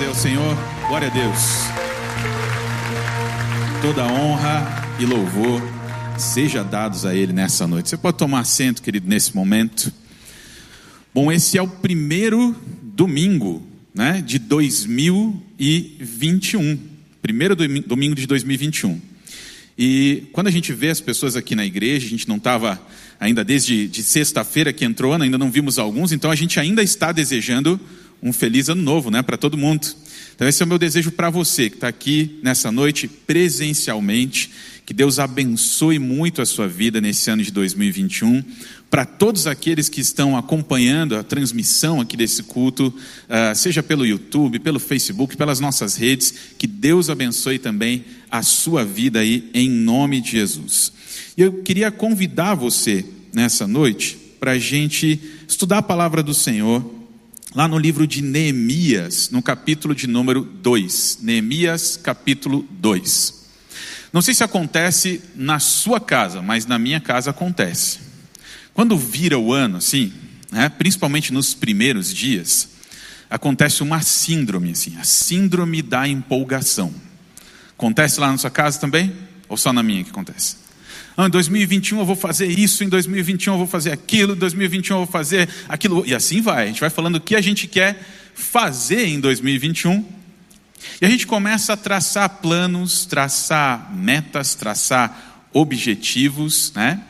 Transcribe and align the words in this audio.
aí 0.00 0.06
ao 0.06 0.14
Senhor. 0.14 0.56
Glória 0.86 1.08
a 1.08 1.10
Deus. 1.10 1.40
Toda 3.82 4.06
honra 4.06 4.86
e 5.00 5.04
louvor 5.04 5.60
seja 6.16 6.62
dados 6.62 7.04
a 7.04 7.12
Ele 7.14 7.32
nessa 7.32 7.66
noite. 7.66 7.88
Você 7.88 7.96
pode 7.96 8.16
tomar 8.16 8.38
assento, 8.40 8.80
querido, 8.80 9.08
nesse 9.08 9.34
momento. 9.34 9.92
Bom, 11.12 11.32
esse 11.32 11.58
é 11.58 11.62
o 11.62 11.66
primeiro 11.66 12.54
domingo, 12.82 13.66
né, 13.92 14.22
de 14.24 14.38
2021. 14.38 16.78
Primeiro 17.20 17.56
domingo 17.56 18.14
de 18.14 18.24
2021. 18.26 19.00
E 19.76 20.28
quando 20.32 20.46
a 20.46 20.52
gente 20.52 20.72
vê 20.72 20.90
as 20.90 21.00
pessoas 21.00 21.34
aqui 21.34 21.56
na 21.56 21.66
igreja, 21.66 22.06
a 22.06 22.10
gente 22.10 22.28
não 22.28 22.36
estava 22.36 22.80
ainda 23.18 23.44
desde 23.44 23.88
de 23.88 24.04
sexta-feira 24.04 24.72
que 24.72 24.84
entrou, 24.84 25.12
ainda 25.14 25.38
não 25.38 25.50
vimos 25.50 25.76
alguns, 25.78 26.12
então 26.12 26.30
a 26.30 26.36
gente 26.36 26.60
ainda 26.60 26.84
está 26.84 27.10
desejando 27.10 27.80
um 28.22 28.32
feliz 28.32 28.68
ano 28.68 28.82
novo, 28.82 29.10
né, 29.10 29.22
para 29.22 29.36
todo 29.36 29.56
mundo. 29.56 29.86
Então 30.34 30.46
esse 30.46 30.62
é 30.62 30.66
o 30.66 30.68
meu 30.68 30.78
desejo 30.78 31.10
para 31.10 31.30
você 31.30 31.68
que 31.68 31.76
está 31.76 31.88
aqui 31.88 32.38
nessa 32.42 32.70
noite 32.70 33.08
presencialmente. 33.08 34.50
Que 34.86 34.94
Deus 34.94 35.18
abençoe 35.18 35.98
muito 35.98 36.40
a 36.40 36.46
sua 36.46 36.66
vida 36.66 37.00
nesse 37.00 37.30
ano 37.30 37.42
de 37.42 37.50
2021. 37.50 38.42
Para 38.88 39.04
todos 39.04 39.46
aqueles 39.46 39.88
que 39.88 40.00
estão 40.00 40.34
acompanhando 40.34 41.14
a 41.14 41.22
transmissão 41.22 42.00
aqui 42.00 42.16
desse 42.16 42.44
culto, 42.44 42.86
uh, 42.86 43.54
seja 43.54 43.82
pelo 43.82 44.06
YouTube, 44.06 44.58
pelo 44.60 44.78
Facebook, 44.78 45.36
pelas 45.36 45.60
nossas 45.60 45.94
redes, 45.94 46.32
que 46.56 46.66
Deus 46.66 47.10
abençoe 47.10 47.58
também 47.58 48.04
a 48.30 48.42
sua 48.42 48.82
vida 48.82 49.18
aí, 49.18 49.50
em 49.52 49.68
nome 49.68 50.22
de 50.22 50.30
Jesus. 50.30 50.90
E 51.36 51.42
eu 51.42 51.52
queria 51.62 51.90
convidar 51.90 52.54
você 52.54 53.04
nessa 53.34 53.66
noite 53.66 54.16
para 54.40 54.52
a 54.52 54.58
gente 54.58 55.20
estudar 55.46 55.78
a 55.78 55.82
palavra 55.82 56.22
do 56.22 56.32
Senhor 56.32 56.97
lá 57.54 57.66
no 57.66 57.78
livro 57.78 58.06
de 58.06 58.22
Neemias, 58.22 59.30
no 59.30 59.42
capítulo 59.42 59.94
de 59.94 60.06
número 60.06 60.42
2. 60.42 61.18
Neemias, 61.22 61.96
capítulo 61.96 62.66
2. 62.70 63.34
Não 64.12 64.22
sei 64.22 64.34
se 64.34 64.44
acontece 64.44 65.22
na 65.34 65.58
sua 65.58 66.00
casa, 66.00 66.42
mas 66.42 66.66
na 66.66 66.78
minha 66.78 67.00
casa 67.00 67.30
acontece. 67.30 68.00
Quando 68.74 68.96
vira 68.96 69.38
o 69.38 69.52
ano, 69.52 69.78
assim, 69.78 70.12
né, 70.50 70.68
principalmente 70.68 71.32
nos 71.32 71.54
primeiros 71.54 72.14
dias, 72.14 72.68
acontece 73.28 73.82
uma 73.82 74.00
síndrome, 74.00 74.70
assim, 74.70 74.96
a 74.98 75.04
síndrome 75.04 75.82
da 75.82 76.06
empolgação. 76.06 76.92
Acontece 77.76 78.20
lá 78.20 78.30
na 78.30 78.38
sua 78.38 78.50
casa 78.50 78.78
também? 78.78 79.12
Ou 79.48 79.56
só 79.56 79.72
na 79.72 79.82
minha 79.82 80.04
que 80.04 80.10
acontece? 80.10 80.56
Ah, 81.20 81.26
em 81.26 81.30
2021 81.30 81.98
eu 81.98 82.06
vou 82.06 82.14
fazer 82.14 82.46
isso, 82.46 82.84
em 82.84 82.88
2021 82.88 83.54
eu 83.54 83.58
vou 83.58 83.66
fazer 83.66 83.90
aquilo, 83.90 84.34
em 84.34 84.38
2021 84.38 84.94
eu 84.94 85.04
vou 85.04 85.12
fazer 85.12 85.48
aquilo, 85.68 86.06
e 86.06 86.14
assim 86.14 86.40
vai. 86.40 86.62
A 86.62 86.66
gente 86.68 86.78
vai 86.78 86.90
falando 86.90 87.16
o 87.16 87.20
que 87.20 87.34
a 87.34 87.40
gente 87.40 87.66
quer 87.66 88.00
fazer 88.34 89.04
em 89.04 89.18
2021. 89.18 90.06
E 91.02 91.04
a 91.04 91.10
gente 91.10 91.26
começa 91.26 91.72
a 91.72 91.76
traçar 91.76 92.28
planos, 92.40 93.04
traçar 93.04 93.92
metas, 93.92 94.54
traçar 94.54 95.48
objetivos, 95.52 96.72
né? 96.72 97.02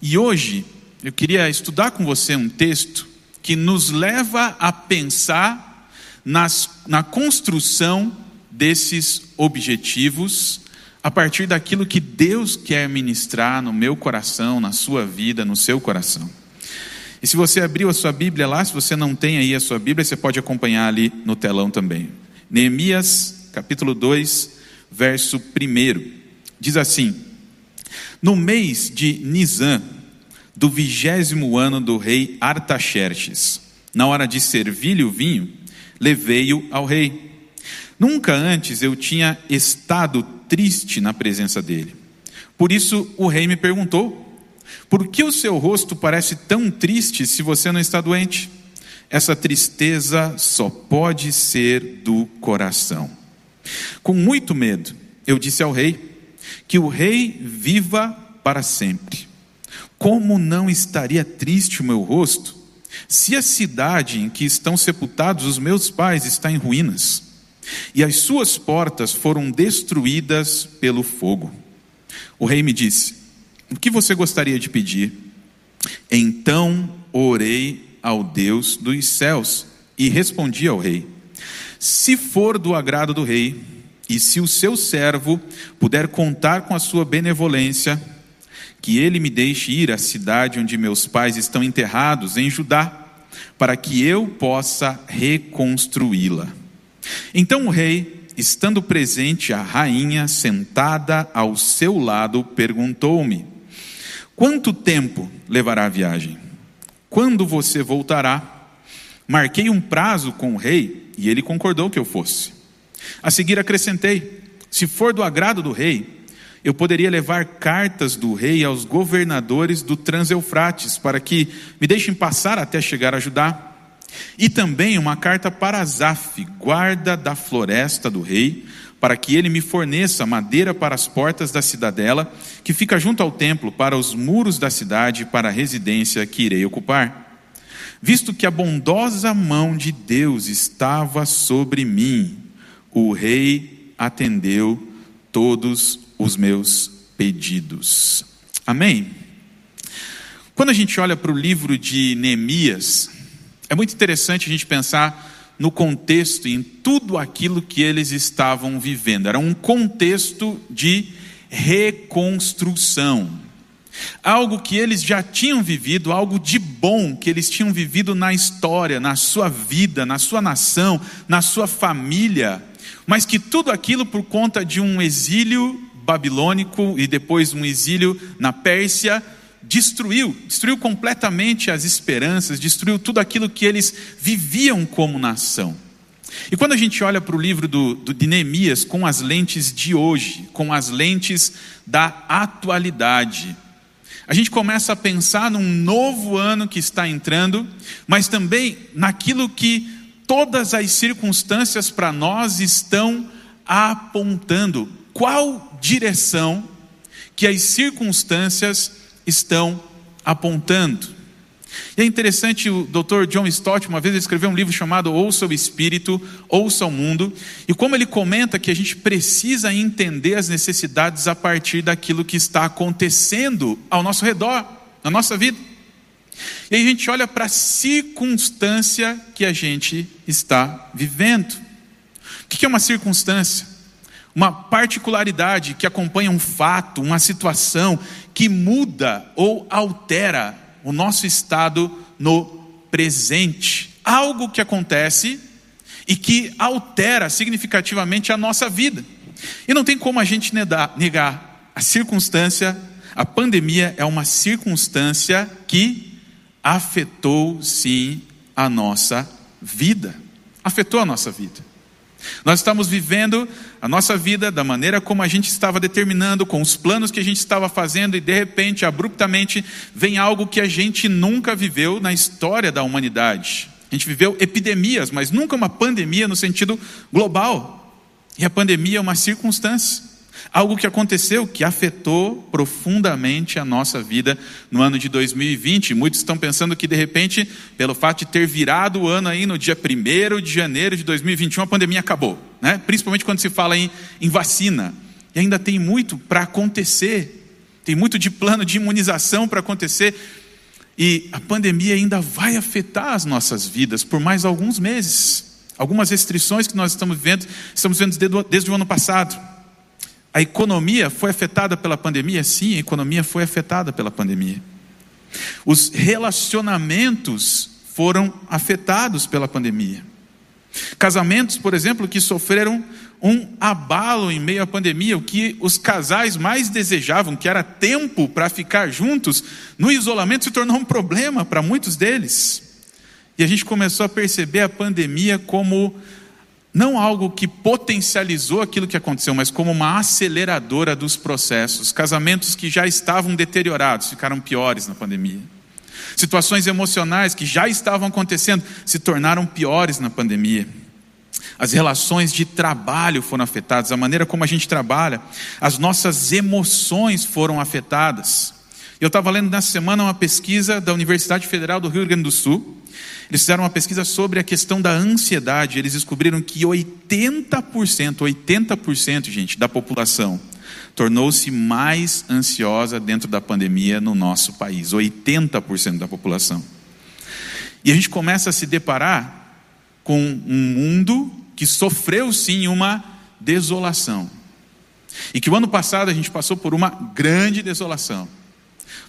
E 0.00 0.16
hoje 0.16 0.64
eu 1.04 1.12
queria 1.12 1.46
estudar 1.50 1.90
com 1.90 2.06
você 2.06 2.34
um 2.34 2.48
texto 2.48 3.06
que 3.42 3.54
nos 3.54 3.90
leva 3.90 4.56
a 4.58 4.72
pensar 4.72 5.90
nas, 6.24 6.70
na 6.86 7.02
construção 7.02 8.16
desses 8.50 9.24
objetivos 9.36 10.64
a 11.06 11.10
partir 11.12 11.46
daquilo 11.46 11.86
que 11.86 12.00
Deus 12.00 12.56
quer 12.56 12.88
ministrar 12.88 13.62
no 13.62 13.72
meu 13.72 13.94
coração, 13.94 14.58
na 14.58 14.72
sua 14.72 15.06
vida, 15.06 15.44
no 15.44 15.54
seu 15.54 15.80
coração. 15.80 16.28
E 17.22 17.28
se 17.28 17.36
você 17.36 17.60
abriu 17.60 17.88
a 17.88 17.94
sua 17.94 18.10
Bíblia 18.10 18.44
lá, 18.48 18.64
se 18.64 18.72
você 18.72 18.96
não 18.96 19.14
tem 19.14 19.38
aí 19.38 19.54
a 19.54 19.60
sua 19.60 19.78
Bíblia, 19.78 20.04
você 20.04 20.16
pode 20.16 20.36
acompanhar 20.36 20.88
ali 20.88 21.12
no 21.24 21.36
telão 21.36 21.70
também. 21.70 22.10
Neemias, 22.50 23.50
capítulo 23.52 23.94
2, 23.94 24.50
verso 24.90 25.36
1. 25.36 26.10
Diz 26.58 26.76
assim: 26.76 27.14
No 28.20 28.34
mês 28.34 28.90
de 28.92 29.20
Nisan, 29.22 29.80
do 30.56 30.68
vigésimo 30.68 31.56
ano 31.56 31.80
do 31.80 31.98
rei 31.98 32.36
Artaxerxes, 32.40 33.60
na 33.94 34.08
hora 34.08 34.26
de 34.26 34.40
servir-lhe 34.40 35.04
o 35.04 35.10
vinho, 35.12 35.52
levei-o 36.00 36.66
ao 36.72 36.84
rei. 36.84 37.30
Nunca 37.96 38.34
antes 38.34 38.82
eu 38.82 38.96
tinha 38.96 39.38
estado 39.48 40.35
triste 40.48 41.00
na 41.00 41.12
presença 41.12 41.60
dele. 41.60 41.94
Por 42.56 42.72
isso 42.72 43.12
o 43.16 43.28
rei 43.28 43.46
me 43.46 43.56
perguntou: 43.56 44.40
Por 44.88 45.08
que 45.08 45.22
o 45.22 45.32
seu 45.32 45.58
rosto 45.58 45.94
parece 45.94 46.36
tão 46.36 46.70
triste 46.70 47.26
se 47.26 47.42
você 47.42 47.70
não 47.70 47.80
está 47.80 48.00
doente? 48.00 48.50
Essa 49.08 49.36
tristeza 49.36 50.34
só 50.36 50.68
pode 50.68 51.32
ser 51.32 52.00
do 52.02 52.26
coração. 52.40 53.10
Com 54.02 54.14
muito 54.14 54.54
medo, 54.54 54.94
eu 55.26 55.38
disse 55.38 55.62
ao 55.62 55.72
rei: 55.72 56.18
Que 56.66 56.78
o 56.78 56.88
rei 56.88 57.38
viva 57.40 58.12
para 58.42 58.62
sempre. 58.62 59.26
Como 59.98 60.38
não 60.38 60.68
estaria 60.68 61.24
triste 61.24 61.80
o 61.80 61.84
meu 61.84 62.02
rosto, 62.02 62.54
se 63.08 63.34
a 63.34 63.42
cidade 63.42 64.20
em 64.20 64.28
que 64.28 64.44
estão 64.44 64.76
sepultados 64.76 65.44
os 65.44 65.58
meus 65.58 65.90
pais 65.90 66.24
está 66.24 66.50
em 66.50 66.56
ruínas? 66.56 67.25
E 67.94 68.02
as 68.04 68.16
suas 68.16 68.58
portas 68.58 69.12
foram 69.12 69.50
destruídas 69.50 70.64
pelo 70.80 71.02
fogo. 71.02 71.52
O 72.38 72.46
rei 72.46 72.62
me 72.62 72.72
disse: 72.72 73.14
O 73.70 73.78
que 73.78 73.90
você 73.90 74.14
gostaria 74.14 74.58
de 74.58 74.68
pedir? 74.68 75.12
Então 76.10 76.94
orei 77.12 77.98
ao 78.02 78.22
Deus 78.22 78.76
dos 78.76 79.06
céus 79.06 79.66
e 79.98 80.08
respondi 80.08 80.68
ao 80.68 80.78
rei: 80.78 81.06
Se 81.78 82.16
for 82.16 82.58
do 82.58 82.74
agrado 82.74 83.12
do 83.14 83.24
rei, 83.24 83.60
e 84.08 84.20
se 84.20 84.40
o 84.40 84.46
seu 84.46 84.76
servo 84.76 85.40
puder 85.80 86.08
contar 86.08 86.62
com 86.62 86.74
a 86.74 86.78
sua 86.78 87.04
benevolência, 87.04 88.00
que 88.80 88.98
ele 88.98 89.18
me 89.18 89.28
deixe 89.28 89.72
ir 89.72 89.90
à 89.90 89.98
cidade 89.98 90.60
onde 90.60 90.78
meus 90.78 91.06
pais 91.06 91.36
estão 91.36 91.62
enterrados, 91.62 92.36
em 92.36 92.48
Judá, 92.48 93.04
para 93.58 93.76
que 93.76 94.04
eu 94.04 94.28
possa 94.28 95.00
reconstruí-la. 95.08 96.65
Então 97.34 97.66
o 97.66 97.70
rei, 97.70 98.24
estando 98.36 98.82
presente 98.82 99.52
a 99.52 99.62
rainha 99.62 100.28
sentada 100.28 101.28
ao 101.32 101.56
seu 101.56 101.98
lado, 101.98 102.44
perguntou-me: 102.44 103.46
Quanto 104.34 104.72
tempo 104.72 105.30
levará 105.48 105.86
a 105.86 105.90
viagem? 105.90 106.38
Quando 107.08 107.46
você 107.46 107.82
voltará? 107.82 108.52
Marquei 109.26 109.68
um 109.68 109.80
prazo 109.80 110.32
com 110.32 110.54
o 110.54 110.56
rei 110.56 111.10
e 111.18 111.28
ele 111.28 111.42
concordou 111.42 111.90
que 111.90 111.98
eu 111.98 112.04
fosse. 112.04 112.52
A 113.22 113.30
seguir 113.30 113.58
acrescentei: 113.58 114.42
Se 114.70 114.86
for 114.86 115.12
do 115.12 115.22
agrado 115.22 115.62
do 115.62 115.72
rei, 115.72 116.16
eu 116.62 116.74
poderia 116.74 117.08
levar 117.08 117.44
cartas 117.44 118.16
do 118.16 118.34
rei 118.34 118.64
aos 118.64 118.84
governadores 118.84 119.82
do 119.82 119.96
Transeufrates 119.96 120.98
para 120.98 121.20
que 121.20 121.48
me 121.80 121.86
deixem 121.86 122.12
passar 122.12 122.58
até 122.58 122.80
chegar 122.80 123.14
a 123.14 123.20
Judá. 123.20 123.75
E 124.38 124.48
também 124.48 124.98
uma 124.98 125.16
carta 125.16 125.50
para 125.50 125.80
Azaf, 125.80 126.44
guarda 126.58 127.16
da 127.16 127.34
floresta 127.34 128.10
do 128.10 128.20
rei, 128.20 128.66
para 129.00 129.16
que 129.16 129.36
ele 129.36 129.48
me 129.48 129.60
forneça 129.60 130.26
madeira 130.26 130.72
para 130.74 130.94
as 130.94 131.06
portas 131.06 131.52
da 131.52 131.60
cidadela, 131.60 132.32
que 132.64 132.72
fica 132.72 132.98
junto 132.98 133.22
ao 133.22 133.30
templo, 133.30 133.70
para 133.70 133.96
os 133.96 134.14
muros 134.14 134.58
da 134.58 134.70
cidade, 134.70 135.26
para 135.26 135.48
a 135.48 135.52
residência 135.52 136.26
que 136.26 136.42
irei 136.44 136.64
ocupar. 136.64 137.26
Visto 138.00 138.34
que 138.34 138.46
a 138.46 138.50
bondosa 138.50 139.32
mão 139.34 139.76
de 139.76 139.92
Deus 139.92 140.48
estava 140.48 141.26
sobre 141.26 141.84
mim, 141.84 142.38
o 142.90 143.12
rei 143.12 143.92
atendeu 143.98 144.92
todos 145.30 146.00
os 146.18 146.36
meus 146.36 146.90
pedidos. 147.16 148.24
Amém? 148.66 149.10
Quando 150.54 150.70
a 150.70 150.74
gente 150.74 150.98
olha 150.98 151.16
para 151.16 151.30
o 151.30 151.36
livro 151.36 151.76
de 151.76 152.14
Neemias, 152.14 153.10
é 153.68 153.74
muito 153.74 153.94
interessante 153.94 154.48
a 154.48 154.52
gente 154.52 154.66
pensar 154.66 155.54
no 155.58 155.70
contexto 155.70 156.46
e 156.46 156.54
em 156.54 156.62
tudo 156.62 157.16
aquilo 157.16 157.62
que 157.62 157.82
eles 157.82 158.10
estavam 158.10 158.78
vivendo. 158.78 159.28
Era 159.28 159.38
um 159.38 159.54
contexto 159.54 160.60
de 160.70 161.08
reconstrução. 161.48 163.28
Algo 164.22 164.58
que 164.60 164.76
eles 164.76 165.02
já 165.02 165.22
tinham 165.22 165.62
vivido, 165.62 166.12
algo 166.12 166.38
de 166.38 166.58
bom 166.58 167.16
que 167.16 167.30
eles 167.30 167.48
tinham 167.48 167.72
vivido 167.72 168.14
na 168.14 168.34
história, 168.34 169.00
na 169.00 169.16
sua 169.16 169.48
vida, 169.48 170.04
na 170.04 170.18
sua 170.18 170.42
nação, 170.42 171.00
na 171.26 171.40
sua 171.40 171.66
família, 171.66 172.62
mas 173.06 173.24
que 173.24 173.38
tudo 173.38 173.70
aquilo 173.70 174.04
por 174.04 174.22
conta 174.22 174.64
de 174.64 174.82
um 174.82 175.00
exílio 175.00 175.82
babilônico 176.04 176.94
e 176.98 177.06
depois 177.06 177.54
um 177.54 177.64
exílio 177.64 178.20
na 178.38 178.52
Pérsia 178.52 179.22
destruiu, 179.68 180.36
destruiu 180.46 180.76
completamente 180.78 181.70
as 181.70 181.84
esperanças, 181.84 182.60
destruiu 182.60 182.98
tudo 182.98 183.18
aquilo 183.18 183.50
que 183.50 183.64
eles 183.64 183.94
viviam 184.20 184.86
como 184.86 185.18
nação. 185.18 185.76
E 186.50 186.56
quando 186.56 186.72
a 186.72 186.76
gente 186.76 187.02
olha 187.02 187.20
para 187.20 187.36
o 187.36 187.40
livro 187.40 187.66
do, 187.68 187.94
do, 187.94 188.14
de 188.14 188.26
Neemias 188.26 188.84
com 188.84 189.06
as 189.06 189.20
lentes 189.20 189.72
de 189.72 189.94
hoje, 189.94 190.48
com 190.52 190.72
as 190.72 190.88
lentes 190.88 191.52
da 191.86 192.24
atualidade, 192.28 193.56
a 194.26 194.34
gente 194.34 194.50
começa 194.50 194.92
a 194.92 194.96
pensar 194.96 195.50
num 195.50 195.62
novo 195.62 196.36
ano 196.36 196.66
que 196.66 196.80
está 196.80 197.06
entrando, 197.06 197.66
mas 198.06 198.26
também 198.26 198.76
naquilo 198.94 199.48
que 199.48 199.88
todas 200.26 200.74
as 200.74 200.90
circunstâncias 200.90 201.90
para 201.90 202.12
nós 202.12 202.58
estão 202.58 203.30
apontando 203.64 204.88
qual 205.12 205.78
direção 205.80 206.68
que 207.36 207.46
as 207.46 207.62
circunstâncias 207.62 209.05
estão 209.26 209.82
apontando. 210.24 211.16
E 211.96 212.02
é 212.02 212.04
interessante, 212.04 212.70
o 212.70 212.84
Dr. 212.84 213.26
John 213.28 213.46
Stott, 213.46 213.88
uma 213.88 214.00
vez 214.00 214.14
ele 214.14 214.20
escreveu 214.20 214.50
um 214.50 214.54
livro 214.54 214.72
chamado 214.72 215.12
Ouça 215.12 215.46
o 215.46 215.52
Espírito, 215.52 216.20
Ouça 216.48 216.86
o 216.86 216.90
Mundo, 216.90 217.32
e 217.66 217.74
como 217.74 217.94
ele 217.94 218.06
comenta 218.06 218.58
que 218.58 218.70
a 218.70 218.74
gente 218.74 218.96
precisa 218.96 219.72
entender 219.72 220.36
as 220.36 220.48
necessidades 220.48 221.26
a 221.26 221.34
partir 221.34 221.82
daquilo 221.82 222.24
que 222.24 222.36
está 222.36 222.64
acontecendo 222.64 223.78
ao 223.90 224.02
nosso 224.02 224.24
redor, 224.24 224.64
na 225.02 225.10
nossa 225.10 225.36
vida. 225.36 225.58
E 226.70 226.76
aí 226.76 226.82
a 226.82 226.86
gente 226.86 227.10
olha 227.10 227.26
para 227.26 227.46
a 227.46 227.48
circunstância 227.48 229.18
que 229.34 229.44
a 229.44 229.52
gente 229.52 230.06
está 230.26 230.90
vivendo. 230.94 231.52
O 232.44 232.48
que 232.48 232.64
é 232.64 232.68
uma 232.68 232.78
circunstância? 232.78 233.66
Uma 234.34 234.52
particularidade 234.52 235.74
que 235.74 235.86
acompanha 235.86 236.30
um 236.30 236.38
fato, 236.38 237.00
uma 237.00 237.18
situação 237.18 237.98
que 238.36 238.50
muda 238.50 239.32
ou 239.34 239.66
altera 239.70 240.54
o 240.84 240.92
nosso 240.92 241.26
estado 241.26 242.04
no 242.18 242.44
presente. 242.90 243.94
Algo 244.04 244.50
que 244.50 244.60
acontece 244.60 245.40
e 246.06 246.14
que 246.14 246.54
altera 246.58 247.30
significativamente 247.30 248.30
a 248.30 248.36
nossa 248.36 248.68
vida. 248.68 249.02
E 249.66 249.72
não 249.72 249.82
tem 249.82 249.96
como 249.96 250.20
a 250.20 250.24
gente 250.24 250.54
negar 250.54 251.72
a 251.74 251.80
circunstância, 251.80 252.78
a 253.14 253.24
pandemia 253.24 253.94
é 253.96 254.04
uma 254.04 254.26
circunstância 254.26 255.50
que 255.66 256.20
afetou 256.62 257.62
sim 257.62 258.20
a 258.54 258.68
nossa 258.68 259.26
vida. 259.62 260.14
Afetou 260.62 261.00
a 261.00 261.06
nossa 261.06 261.30
vida. 261.30 261.64
Nós 262.44 262.60
estamos 262.60 262.88
vivendo 262.88 263.48
a 263.80 263.88
nossa 263.88 264.16
vida 264.16 264.50
da 264.50 264.64
maneira 264.64 265.00
como 265.00 265.22
a 265.22 265.28
gente 265.28 265.48
estava 265.48 265.80
determinando, 265.80 266.46
com 266.46 266.60
os 266.60 266.76
planos 266.76 267.10
que 267.10 267.20
a 267.20 267.24
gente 267.24 267.38
estava 267.38 267.68
fazendo, 267.68 268.16
e 268.16 268.20
de 268.20 268.34
repente, 268.34 268.84
abruptamente, 268.84 269.64
vem 269.94 270.18
algo 270.18 270.46
que 270.46 270.60
a 270.60 270.68
gente 270.68 271.08
nunca 271.08 271.54
viveu 271.54 272.00
na 272.00 272.12
história 272.12 272.72
da 272.72 272.82
humanidade. 272.82 273.70
A 273.90 273.94
gente 273.94 274.06
viveu 274.06 274.36
epidemias, 274.40 275.10
mas 275.10 275.30
nunca 275.30 275.54
uma 275.54 275.68
pandemia 275.68 276.26
no 276.26 276.36
sentido 276.36 276.78
global. 277.12 278.02
E 278.38 278.44
a 278.44 278.50
pandemia 278.50 278.98
é 278.98 279.00
uma 279.00 279.14
circunstância. 279.14 280.05
Algo 280.52 280.76
que 280.76 280.86
aconteceu 280.86 281.46
que 281.46 281.64
afetou 281.64 282.42
profundamente 282.50 283.58
a 283.58 283.64
nossa 283.64 284.02
vida 284.02 284.38
no 284.70 284.82
ano 284.82 284.98
de 284.98 285.08
2020. 285.08 285.94
Muitos 285.94 286.20
estão 286.20 286.36
pensando 286.36 286.76
que, 286.76 286.86
de 286.86 286.96
repente, 286.96 287.48
pelo 287.76 287.94
fato 287.94 288.20
de 288.20 288.26
ter 288.26 288.46
virado 288.46 289.00
o 289.00 289.08
ano 289.08 289.28
aí 289.28 289.46
no 289.46 289.58
dia 289.58 289.76
1 289.76 290.40
de 290.40 290.52
janeiro 290.52 290.96
de 290.96 291.04
2021, 291.04 291.62
a 291.62 291.66
pandemia 291.66 292.00
acabou. 292.00 292.38
Né? 292.60 292.80
Principalmente 292.86 293.24
quando 293.24 293.40
se 293.40 293.50
fala 293.50 293.76
em, 293.76 293.90
em 294.20 294.28
vacina. 294.28 294.94
E 295.34 295.40
ainda 295.40 295.58
tem 295.58 295.78
muito 295.78 296.16
para 296.16 296.42
acontecer. 296.42 297.44
Tem 297.84 297.94
muito 297.94 298.18
de 298.18 298.30
plano 298.30 298.64
de 298.64 298.78
imunização 298.78 299.46
para 299.46 299.60
acontecer. 299.60 300.14
E 300.98 301.28
a 301.30 301.40
pandemia 301.40 301.94
ainda 301.94 302.20
vai 302.20 302.56
afetar 302.56 303.12
as 303.12 303.24
nossas 303.24 303.66
vidas 303.66 304.02
por 304.02 304.18
mais 304.18 304.44
alguns 304.44 304.78
meses. 304.78 305.46
Algumas 305.76 306.08
restrições 306.10 306.66
que 306.66 306.76
nós 306.76 306.92
estamos 306.92 307.16
vivendo, 307.18 307.46
estamos 307.74 307.98
vendo 307.98 308.42
desde 308.48 308.70
o 308.70 308.74
ano 308.74 308.86
passado. 308.86 309.38
A 310.36 310.42
economia 310.42 311.08
foi 311.08 311.30
afetada 311.30 311.78
pela 311.78 311.96
pandemia? 311.96 312.44
Sim, 312.44 312.76
a 312.76 312.80
economia 312.80 313.24
foi 313.24 313.42
afetada 313.42 313.90
pela 313.90 314.10
pandemia. 314.10 314.62
Os 315.64 315.88
relacionamentos 315.88 317.70
foram 317.94 318.30
afetados 318.46 319.26
pela 319.26 319.48
pandemia. 319.48 320.04
Casamentos, 320.98 321.56
por 321.56 321.72
exemplo, 321.72 322.06
que 322.06 322.20
sofreram 322.20 322.84
um 323.22 323.48
abalo 323.58 324.30
em 324.30 324.38
meio 324.38 324.62
à 324.62 324.66
pandemia, 324.66 325.16
o 325.16 325.22
que 325.22 325.56
os 325.58 325.78
casais 325.78 326.36
mais 326.36 326.68
desejavam, 326.68 327.34
que 327.34 327.48
era 327.48 327.62
tempo 327.62 328.28
para 328.28 328.50
ficar 328.50 328.90
juntos, 328.90 329.42
no 329.78 329.90
isolamento 329.90 330.44
se 330.44 330.50
tornou 330.50 330.76
um 330.76 330.84
problema 330.84 331.46
para 331.46 331.62
muitos 331.62 331.96
deles. 331.96 332.62
E 333.38 333.42
a 333.42 333.46
gente 333.46 333.64
começou 333.64 334.04
a 334.04 334.08
perceber 334.08 334.60
a 334.60 334.68
pandemia 334.68 335.38
como 335.38 335.94
não 336.76 336.98
algo 336.98 337.30
que 337.30 337.48
potencializou 337.48 338.60
aquilo 338.60 338.86
que 338.86 338.98
aconteceu, 338.98 339.34
mas 339.34 339.50
como 339.50 339.72
uma 339.72 339.98
aceleradora 339.98 340.94
dos 340.94 341.16
processos. 341.16 341.90
Casamentos 341.90 342.54
que 342.54 342.68
já 342.68 342.86
estavam 342.86 343.34
deteriorados 343.34 344.10
ficaram 344.10 344.38
piores 344.38 344.86
na 344.86 344.94
pandemia. 344.94 345.40
Situações 346.14 346.66
emocionais 346.66 347.34
que 347.34 347.46
já 347.46 347.66
estavam 347.66 348.08
acontecendo 348.08 348.62
se 348.84 348.98
tornaram 348.98 349.46
piores 349.46 349.98
na 349.98 350.10
pandemia. 350.10 350.68
As 351.58 351.72
relações 351.72 352.30
de 352.30 352.44
trabalho 352.44 353.22
foram 353.22 353.44
afetadas, 353.44 353.90
a 353.90 353.96
maneira 353.96 354.26
como 354.26 354.44
a 354.44 354.46
gente 354.46 354.68
trabalha, 354.68 355.18
as 355.58 355.78
nossas 355.78 356.30
emoções 356.30 357.24
foram 357.24 357.58
afetadas. 357.58 358.52
Eu 358.98 359.08
estava 359.08 359.30
lendo 359.30 359.50
nessa 359.50 359.70
semana 359.70 360.04
uma 360.04 360.14
pesquisa 360.14 360.80
da 360.80 360.94
Universidade 360.94 361.46
Federal 361.46 361.80
do 361.80 361.88
Rio 361.88 362.06
Grande 362.06 362.22
do 362.22 362.30
Sul, 362.30 362.76
eles 363.28 363.42
fizeram 363.42 363.64
uma 363.64 363.70
pesquisa 363.70 364.04
sobre 364.04 364.38
a 364.38 364.44
questão 364.44 364.80
da 364.80 364.92
ansiedade. 364.92 365.78
Eles 365.78 365.92
descobriram 365.92 366.40
que 366.40 366.60
80%, 366.60 368.18
80%, 368.18 369.30
gente, 369.30 369.58
da 369.58 369.68
população 369.68 370.40
tornou-se 370.94 371.50
mais 371.50 372.24
ansiosa 372.30 372.98
dentro 372.98 373.28
da 373.28 373.40
pandemia 373.40 374.00
no 374.00 374.14
nosso 374.14 374.54
país. 374.54 374.92
80% 374.92 375.98
da 375.98 376.08
população. 376.08 376.64
E 377.84 377.92
a 377.92 377.94
gente 377.94 378.08
começa 378.08 378.50
a 378.50 378.52
se 378.52 378.66
deparar 378.66 379.58
com 380.02 380.18
um 380.18 380.74
mundo 380.74 381.30
que 381.54 381.66
sofreu 381.66 382.32
sim 382.32 382.68
uma 382.68 383.04
desolação. 383.40 384.30
E 385.34 385.40
que 385.40 385.50
o 385.50 385.56
ano 385.56 385.68
passado 385.68 386.10
a 386.10 386.14
gente 386.14 386.30
passou 386.30 386.56
por 386.56 386.72
uma 386.74 386.88
grande 386.88 387.62
desolação. 387.62 388.28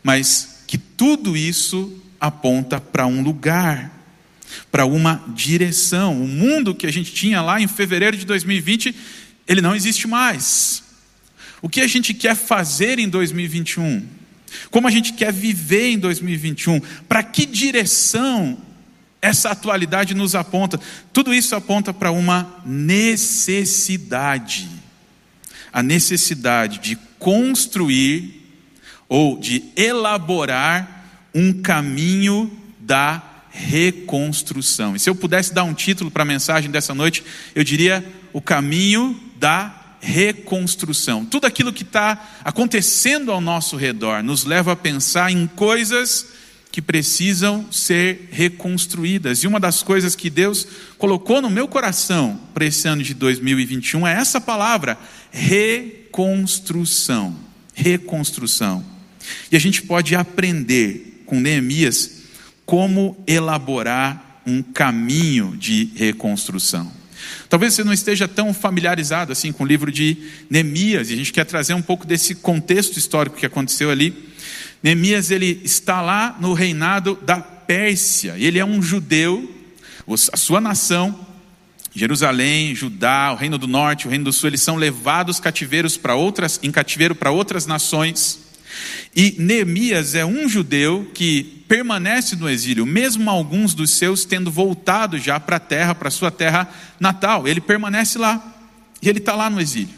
Mas 0.04 0.64
que 0.68 0.78
tudo 0.78 1.38
isso 1.38 2.02
aponta 2.20 2.80
para 2.80 3.08
um 3.08 3.22
lugar 3.22 3.98
para 4.72 4.86
uma 4.86 5.24
direção. 5.30 6.22
O 6.22 6.28
mundo 6.28 6.76
que 6.76 6.86
a 6.86 6.92
gente 6.92 7.14
tinha 7.14 7.42
lá 7.42 7.62
em 7.62 7.68
fevereiro 7.68 8.18
de 8.18 8.26
2020, 8.26 8.94
ele 9.48 9.62
não 9.62 9.74
existe 9.76 10.08
mais. 10.08 10.84
O 11.62 11.70
que 11.70 11.82
a 11.82 11.88
gente 11.88 12.14
quer 12.14 12.36
fazer 12.36 13.00
em 13.00 13.10
2021? 13.10 14.06
Como 14.70 14.88
a 14.88 14.92
gente 14.92 15.14
quer 15.14 15.34
viver 15.34 15.92
em 15.92 16.00
2021? 16.00 16.80
Para 17.08 17.24
que 17.24 17.46
direção 17.46 18.58
essa 19.22 19.50
atualidade 19.50 20.14
nos 20.14 20.36
aponta? 20.36 20.80
Tudo 21.12 21.34
isso 21.34 21.56
aponta 21.56 21.94
para 21.94 22.12
uma 22.12 22.62
necessidade. 22.66 24.70
A 25.74 25.84
necessidade 25.84 26.80
de 26.80 26.96
construir 27.20 28.37
ou 29.08 29.40
de 29.40 29.64
elaborar 29.76 31.30
um 31.34 31.54
caminho 31.54 32.52
da 32.80 33.22
reconstrução. 33.50 34.96
E 34.96 35.00
se 35.00 35.10
eu 35.10 35.16
pudesse 35.16 35.54
dar 35.54 35.64
um 35.64 35.74
título 35.74 36.12
para 36.12 36.24
a 36.24 36.26
mensagem 36.26 36.70
dessa 36.70 36.94
noite, 36.94 37.24
eu 37.56 37.64
diria: 37.64 38.06
O 38.34 38.42
caminho 38.42 39.18
da 39.38 39.88
reconstrução. 40.00 41.26
Tudo 41.26 41.46
aquilo 41.46 41.74
que 41.74 41.84
está 41.84 42.40
acontecendo 42.44 43.32
ao 43.32 43.42
nosso 43.42 43.76
redor 43.76 44.24
nos 44.24 44.46
leva 44.46 44.74
a 44.74 44.76
pensar 44.76 45.32
em 45.32 45.48
coisas 45.48 46.28
que 46.72 46.82
precisam 46.82 47.72
ser 47.72 48.30
reconstruídas. 48.32 49.44
E 49.44 49.48
uma 49.48 49.60
das 49.60 49.82
coisas 49.82 50.16
que 50.16 50.30
Deus 50.30 50.68
colocou 50.98 51.42
no 51.42 51.50
meu 51.50 51.68
coração 51.68 52.40
para 52.54 52.66
esse 52.66 52.88
ano 52.88 53.02
de 53.02 53.14
2021 53.14 54.08
é 54.08 54.14
essa 54.14 54.40
palavra: 54.40 54.98
reconstrução. 55.32 57.36
Reconstrução. 57.74 58.97
E 59.52 59.56
a 59.56 59.60
gente 59.60 59.82
pode 59.82 60.16
aprender 60.16 61.24
com 61.26 61.40
Neemias 61.40 62.24
como 62.66 63.18
elaborar 63.26 64.42
um 64.46 64.62
caminho 64.62 65.56
de 65.58 65.90
reconstrução. 65.96 66.92
Talvez 67.50 67.74
você 67.74 67.84
não 67.84 67.94
esteja 67.94 68.28
tão 68.28 68.54
familiarizado 68.54 69.32
assim 69.32 69.52
com 69.52 69.64
o 69.64 69.68
livro 69.68 69.92
de 69.92 70.18
Neemias, 70.50 71.10
e 71.10 71.14
a 71.14 71.18
gente 71.18 71.34
quer 71.34 71.46
trazer 71.46 71.74
um 71.74 71.82
pouco 71.82 72.06
desse 72.06 72.36
contexto 72.36 72.98
histórico 72.98 73.38
que 73.38 73.46
aconteceu 73.46 73.90
ali. 73.90 74.14
Neemias 74.82 75.32
ele 75.32 75.62
está 75.64 76.02
lá 76.02 76.38
no 76.40 76.54
reinado 76.54 77.18
da 77.24 77.38
Pérsia, 77.40 78.36
ele 78.38 78.60
é 78.60 78.66
um 78.66 78.82
judeu, 78.82 79.54
a 80.32 80.38
sua 80.38 80.62
nação, 80.62 81.28
Jerusalém, 81.94 82.76
Judá, 82.76 83.34
o 83.34 83.36
reino 83.36 83.58
do 83.58 83.68
norte, 83.68 84.08
o 84.08 84.10
reino 84.10 84.26
do 84.26 84.32
sul, 84.32 84.50
eles 84.50 84.62
são 84.62 84.76
levados 84.76 85.40
cativeiros 85.40 85.98
para 85.98 86.16
outras, 86.16 86.60
em 86.62 86.72
cativeiro 86.72 87.16
para 87.16 87.32
outras 87.32 87.66
nações. 87.66 88.47
E 89.16 89.36
Neemias 89.40 90.16
é 90.16 90.26
um 90.26 90.48
judeu 90.48 91.10
que 91.14 91.64
permanece 91.68 92.36
no 92.36 92.50
exílio, 92.50 92.86
mesmo 92.86 93.30
alguns 93.30 93.74
dos 93.74 93.92
seus 93.92 94.26
tendo 94.26 94.52
voltado 94.52 95.18
já 95.18 95.40
para 95.40 95.58
a 95.58 95.60
terra, 95.60 95.96
para 95.96 96.10
sua 96.10 96.32
terra 96.32 96.70
natal. 97.00 97.48
Ele 97.48 97.60
permanece 97.60 98.18
lá. 98.18 98.56
E 99.02 99.10
ele 99.10 99.20
está 99.20 99.36
lá 99.36 99.50
no 99.50 99.60
exílio. 99.60 99.96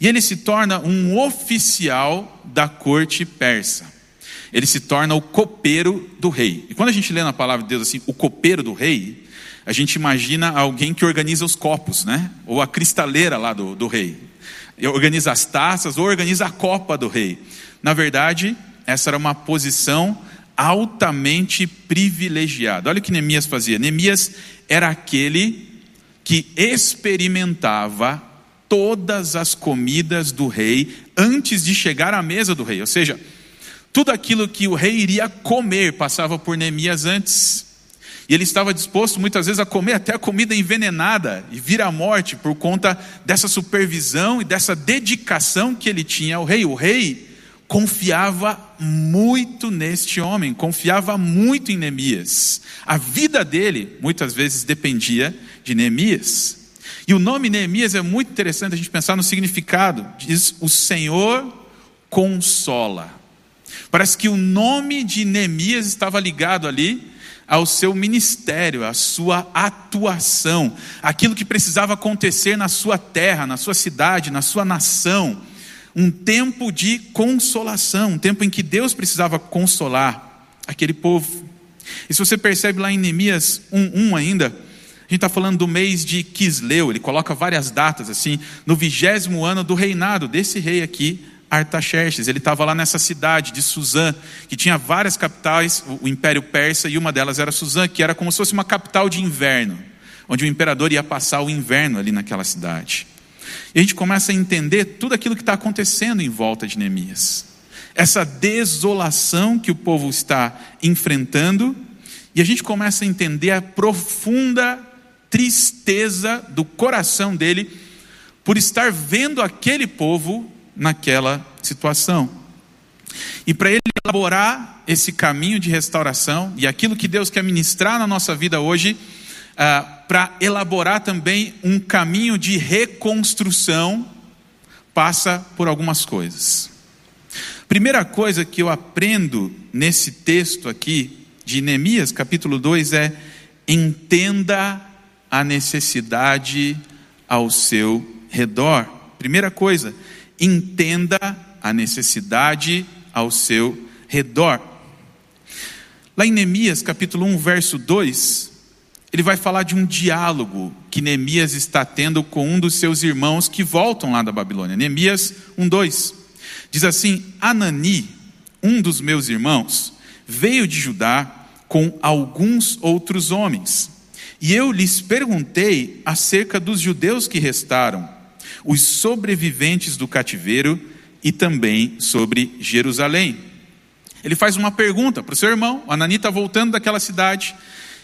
E 0.00 0.08
ele 0.08 0.20
se 0.20 0.36
torna 0.36 0.78
um 0.80 1.18
oficial 1.18 2.42
da 2.44 2.68
corte 2.68 3.24
persa. 3.24 3.92
Ele 4.52 4.66
se 4.66 4.80
torna 4.80 5.14
o 5.14 5.20
copeiro 5.20 6.08
do 6.18 6.30
rei. 6.30 6.66
E 6.70 6.74
quando 6.74 6.88
a 6.88 6.92
gente 6.92 7.12
lê 7.12 7.22
na 7.22 7.32
palavra 7.32 7.62
de 7.62 7.68
Deus 7.68 7.82
assim, 7.82 8.00
o 8.06 8.14
copeiro 8.14 8.62
do 8.62 8.72
rei, 8.72 9.24
a 9.66 9.72
gente 9.72 9.94
imagina 9.94 10.48
alguém 10.50 10.94
que 10.94 11.04
organiza 11.04 11.44
os 11.44 11.54
copos, 11.54 12.04
né? 12.04 12.30
Ou 12.46 12.62
a 12.62 12.66
cristaleira 12.66 13.36
lá 13.36 13.52
do, 13.52 13.76
do 13.76 13.86
rei. 13.86 14.16
Organiza 14.82 15.30
as 15.30 15.44
taças 15.44 15.98
ou 15.98 16.06
organiza 16.06 16.46
a 16.46 16.50
copa 16.50 16.96
do 16.96 17.08
rei. 17.08 17.38
Na 17.82 17.94
verdade, 17.94 18.56
essa 18.86 19.10
era 19.10 19.16
uma 19.16 19.34
posição 19.34 20.18
altamente 20.56 21.66
privilegiada. 21.66 22.90
Olha 22.90 22.98
o 22.98 23.02
que 23.02 23.12
Neemias 23.12 23.46
fazia. 23.46 23.78
Neemias 23.78 24.32
era 24.68 24.88
aquele 24.88 25.68
que 26.24 26.46
experimentava 26.56 28.22
todas 28.68 29.36
as 29.36 29.54
comidas 29.54 30.32
do 30.32 30.48
rei 30.48 30.96
antes 31.16 31.64
de 31.64 31.74
chegar 31.74 32.12
à 32.12 32.22
mesa 32.22 32.54
do 32.54 32.64
rei. 32.64 32.80
Ou 32.80 32.86
seja, 32.86 33.18
tudo 33.92 34.10
aquilo 34.10 34.48
que 34.48 34.66
o 34.66 34.74
rei 34.74 34.96
iria 34.96 35.28
comer 35.28 35.92
passava 35.92 36.38
por 36.38 36.56
Neemias 36.56 37.04
antes. 37.04 37.66
E 38.28 38.34
ele 38.34 38.44
estava 38.44 38.74
disposto 38.74 39.18
muitas 39.18 39.46
vezes 39.46 39.60
a 39.60 39.64
comer 39.64 39.94
até 39.94 40.14
a 40.14 40.18
comida 40.18 40.54
envenenada 40.54 41.44
e 41.50 41.58
vir 41.58 41.80
à 41.80 41.90
morte 41.90 42.36
por 42.36 42.54
conta 42.54 42.98
dessa 43.24 43.48
supervisão 43.48 44.42
e 44.42 44.44
dessa 44.44 44.76
dedicação 44.76 45.74
que 45.74 45.88
ele 45.88 46.04
tinha 46.04 46.36
ao 46.36 46.44
rei. 46.44 46.64
O 46.66 46.74
rei 46.74 47.27
confiava 47.68 48.58
muito 48.80 49.70
neste 49.70 50.22
homem, 50.22 50.54
confiava 50.54 51.18
muito 51.18 51.70
em 51.70 51.76
Neemias. 51.76 52.62
A 52.84 52.96
vida 52.96 53.44
dele 53.44 53.98
muitas 54.00 54.32
vezes 54.32 54.64
dependia 54.64 55.38
de 55.62 55.74
Neemias. 55.74 56.56
E 57.06 57.12
o 57.12 57.18
nome 57.18 57.50
Neemias 57.50 57.94
é 57.94 58.00
muito 58.00 58.30
interessante 58.30 58.72
a 58.72 58.76
gente 58.76 58.90
pensar 58.90 59.16
no 59.16 59.22
significado. 59.22 60.06
Diz: 60.18 60.54
O 60.60 60.68
Senhor 60.68 61.66
consola. 62.08 63.14
Parece 63.90 64.16
que 64.16 64.28
o 64.28 64.36
nome 64.36 65.04
de 65.04 65.26
Neemias 65.26 65.86
estava 65.86 66.18
ligado 66.18 66.66
ali 66.66 67.12
ao 67.46 67.64
seu 67.64 67.94
ministério, 67.94 68.84
à 68.84 68.92
sua 68.92 69.50
atuação, 69.54 70.74
aquilo 71.02 71.34
que 71.34 71.44
precisava 71.44 71.94
acontecer 71.94 72.56
na 72.56 72.68
sua 72.68 72.98
terra, 72.98 73.46
na 73.46 73.56
sua 73.56 73.74
cidade, 73.74 74.30
na 74.30 74.42
sua 74.42 74.64
nação. 74.64 75.40
Um 75.94 76.10
tempo 76.10 76.70
de 76.70 76.98
consolação, 76.98 78.12
um 78.12 78.18
tempo 78.18 78.44
em 78.44 78.50
que 78.50 78.62
Deus 78.62 78.94
precisava 78.94 79.38
consolar 79.38 80.46
aquele 80.66 80.92
povo. 80.92 81.44
E 82.08 82.14
se 82.14 82.18
você 82.18 82.36
percebe 82.36 82.80
lá 82.80 82.92
em 82.92 82.98
Neemias 82.98 83.62
1:1 83.72 84.16
ainda, 84.16 84.46
a 84.46 84.50
gente 85.10 85.16
está 85.16 85.28
falando 85.28 85.58
do 85.58 85.66
mês 85.66 86.04
de 86.04 86.22
Quisleu, 86.22 86.90
ele 86.90 86.98
coloca 86.98 87.34
várias 87.34 87.70
datas 87.70 88.10
assim, 88.10 88.38
no 88.66 88.76
vigésimo 88.76 89.44
ano 89.44 89.64
do 89.64 89.74
reinado 89.74 90.28
desse 90.28 90.60
rei 90.60 90.82
aqui, 90.82 91.24
Artaxerxes. 91.50 92.28
Ele 92.28 92.38
estava 92.38 92.64
lá 92.64 92.74
nessa 92.74 92.98
cidade 92.98 93.52
de 93.52 93.62
Suzã, 93.62 94.14
que 94.48 94.56
tinha 94.56 94.76
várias 94.76 95.16
capitais, 95.16 95.82
o 96.02 96.06
Império 96.06 96.42
Persa, 96.42 96.88
e 96.88 96.98
uma 96.98 97.10
delas 97.10 97.38
era 97.38 97.50
Suzã, 97.50 97.88
que 97.88 98.02
era 98.02 98.14
como 98.14 98.30
se 98.30 98.36
fosse 98.36 98.52
uma 98.52 98.64
capital 98.64 99.08
de 99.08 99.22
inverno, 99.22 99.78
onde 100.28 100.44
o 100.44 100.46
imperador 100.46 100.92
ia 100.92 101.02
passar 101.02 101.40
o 101.40 101.48
inverno 101.48 101.98
ali 101.98 102.12
naquela 102.12 102.44
cidade. 102.44 103.06
E 103.74 103.78
a 103.78 103.82
gente 103.82 103.94
começa 103.94 104.32
a 104.32 104.34
entender 104.34 104.84
tudo 104.84 105.14
aquilo 105.14 105.36
que 105.36 105.42
está 105.42 105.54
acontecendo 105.54 106.20
em 106.20 106.28
volta 106.28 106.66
de 106.66 106.78
Neemias. 106.78 107.46
Essa 107.94 108.24
desolação 108.24 109.58
que 109.58 109.70
o 109.70 109.74
povo 109.74 110.08
está 110.08 110.58
enfrentando, 110.82 111.76
e 112.34 112.40
a 112.40 112.44
gente 112.44 112.62
começa 112.62 113.04
a 113.04 113.08
entender 113.08 113.50
a 113.50 113.60
profunda 113.60 114.78
tristeza 115.28 116.44
do 116.50 116.64
coração 116.64 117.34
dele 117.34 117.70
por 118.44 118.56
estar 118.56 118.90
vendo 118.92 119.42
aquele 119.42 119.86
povo 119.86 120.50
naquela 120.74 121.44
situação. 121.62 122.30
E 123.46 123.52
para 123.52 123.70
ele 123.70 123.80
elaborar 124.04 124.82
esse 124.86 125.12
caminho 125.12 125.58
de 125.58 125.70
restauração 125.70 126.54
e 126.56 126.66
aquilo 126.66 126.96
que 126.96 127.08
Deus 127.08 127.28
quer 127.28 127.42
ministrar 127.42 127.98
na 127.98 128.06
nossa 128.06 128.34
vida 128.34 128.60
hoje, 128.60 128.96
ah, 129.58 129.82
para 130.06 130.36
elaborar 130.40 131.00
também 131.00 131.54
um 131.64 131.80
caminho 131.80 132.38
de 132.38 132.56
reconstrução, 132.56 134.08
passa 134.94 135.44
por 135.56 135.66
algumas 135.66 136.04
coisas. 136.04 136.70
Primeira 137.68 138.04
coisa 138.04 138.44
que 138.44 138.62
eu 138.62 138.68
aprendo 138.68 139.52
nesse 139.72 140.12
texto 140.12 140.68
aqui 140.68 141.26
de 141.44 141.60
Neemias, 141.60 142.12
capítulo 142.12 142.58
2, 142.58 142.92
é 142.92 143.12
entenda 143.66 144.80
a 145.30 145.44
necessidade 145.44 146.76
ao 147.28 147.50
seu 147.50 148.24
redor. 148.30 148.86
Primeira 149.18 149.50
coisa, 149.50 149.94
entenda 150.40 151.18
a 151.60 151.72
necessidade 151.72 152.86
ao 153.12 153.30
seu 153.30 153.76
redor. 154.06 154.60
Lá 156.16 156.24
em 156.24 156.32
Neemias, 156.32 156.80
capítulo 156.80 157.26
1, 157.26 157.38
verso 157.38 157.76
2, 157.76 158.57
ele 159.12 159.22
vai 159.22 159.36
falar 159.36 159.62
de 159.62 159.74
um 159.74 159.86
diálogo 159.86 160.74
que 160.90 161.00
Neemias 161.00 161.52
está 161.54 161.84
tendo 161.84 162.22
com 162.22 162.48
um 162.48 162.60
dos 162.60 162.74
seus 162.74 163.02
irmãos 163.02 163.48
que 163.48 163.64
voltam 163.64 164.12
lá 164.12 164.22
da 164.22 164.32
Babilônia. 164.32 164.76
Neemias 164.76 165.34
1, 165.56 165.68
2. 165.68 166.14
Diz 166.70 166.84
assim: 166.84 167.24
Anani, 167.40 168.08
um 168.62 168.82
dos 168.82 169.00
meus 169.00 169.28
irmãos, 169.28 169.94
veio 170.26 170.66
de 170.66 170.78
Judá 170.78 171.46
com 171.68 171.98
alguns 172.02 172.78
outros 172.82 173.30
homens 173.30 173.98
e 174.40 174.54
eu 174.54 174.70
lhes 174.70 175.00
perguntei 175.00 176.00
acerca 176.04 176.60
dos 176.60 176.80
judeus 176.80 177.26
que 177.26 177.40
restaram, 177.40 178.08
os 178.64 178.80
sobreviventes 178.80 179.96
do 179.96 180.06
cativeiro 180.06 180.80
e 181.22 181.32
também 181.32 181.96
sobre 181.98 182.56
Jerusalém. 182.60 183.36
Ele 184.22 184.36
faz 184.36 184.56
uma 184.56 184.70
pergunta 184.70 185.22
para 185.22 185.32
o 185.32 185.36
seu 185.36 185.48
irmão, 185.48 185.82
Anani 185.88 186.16
está 186.16 186.30
voltando 186.30 186.72
daquela 186.72 187.00
cidade, 187.00 187.54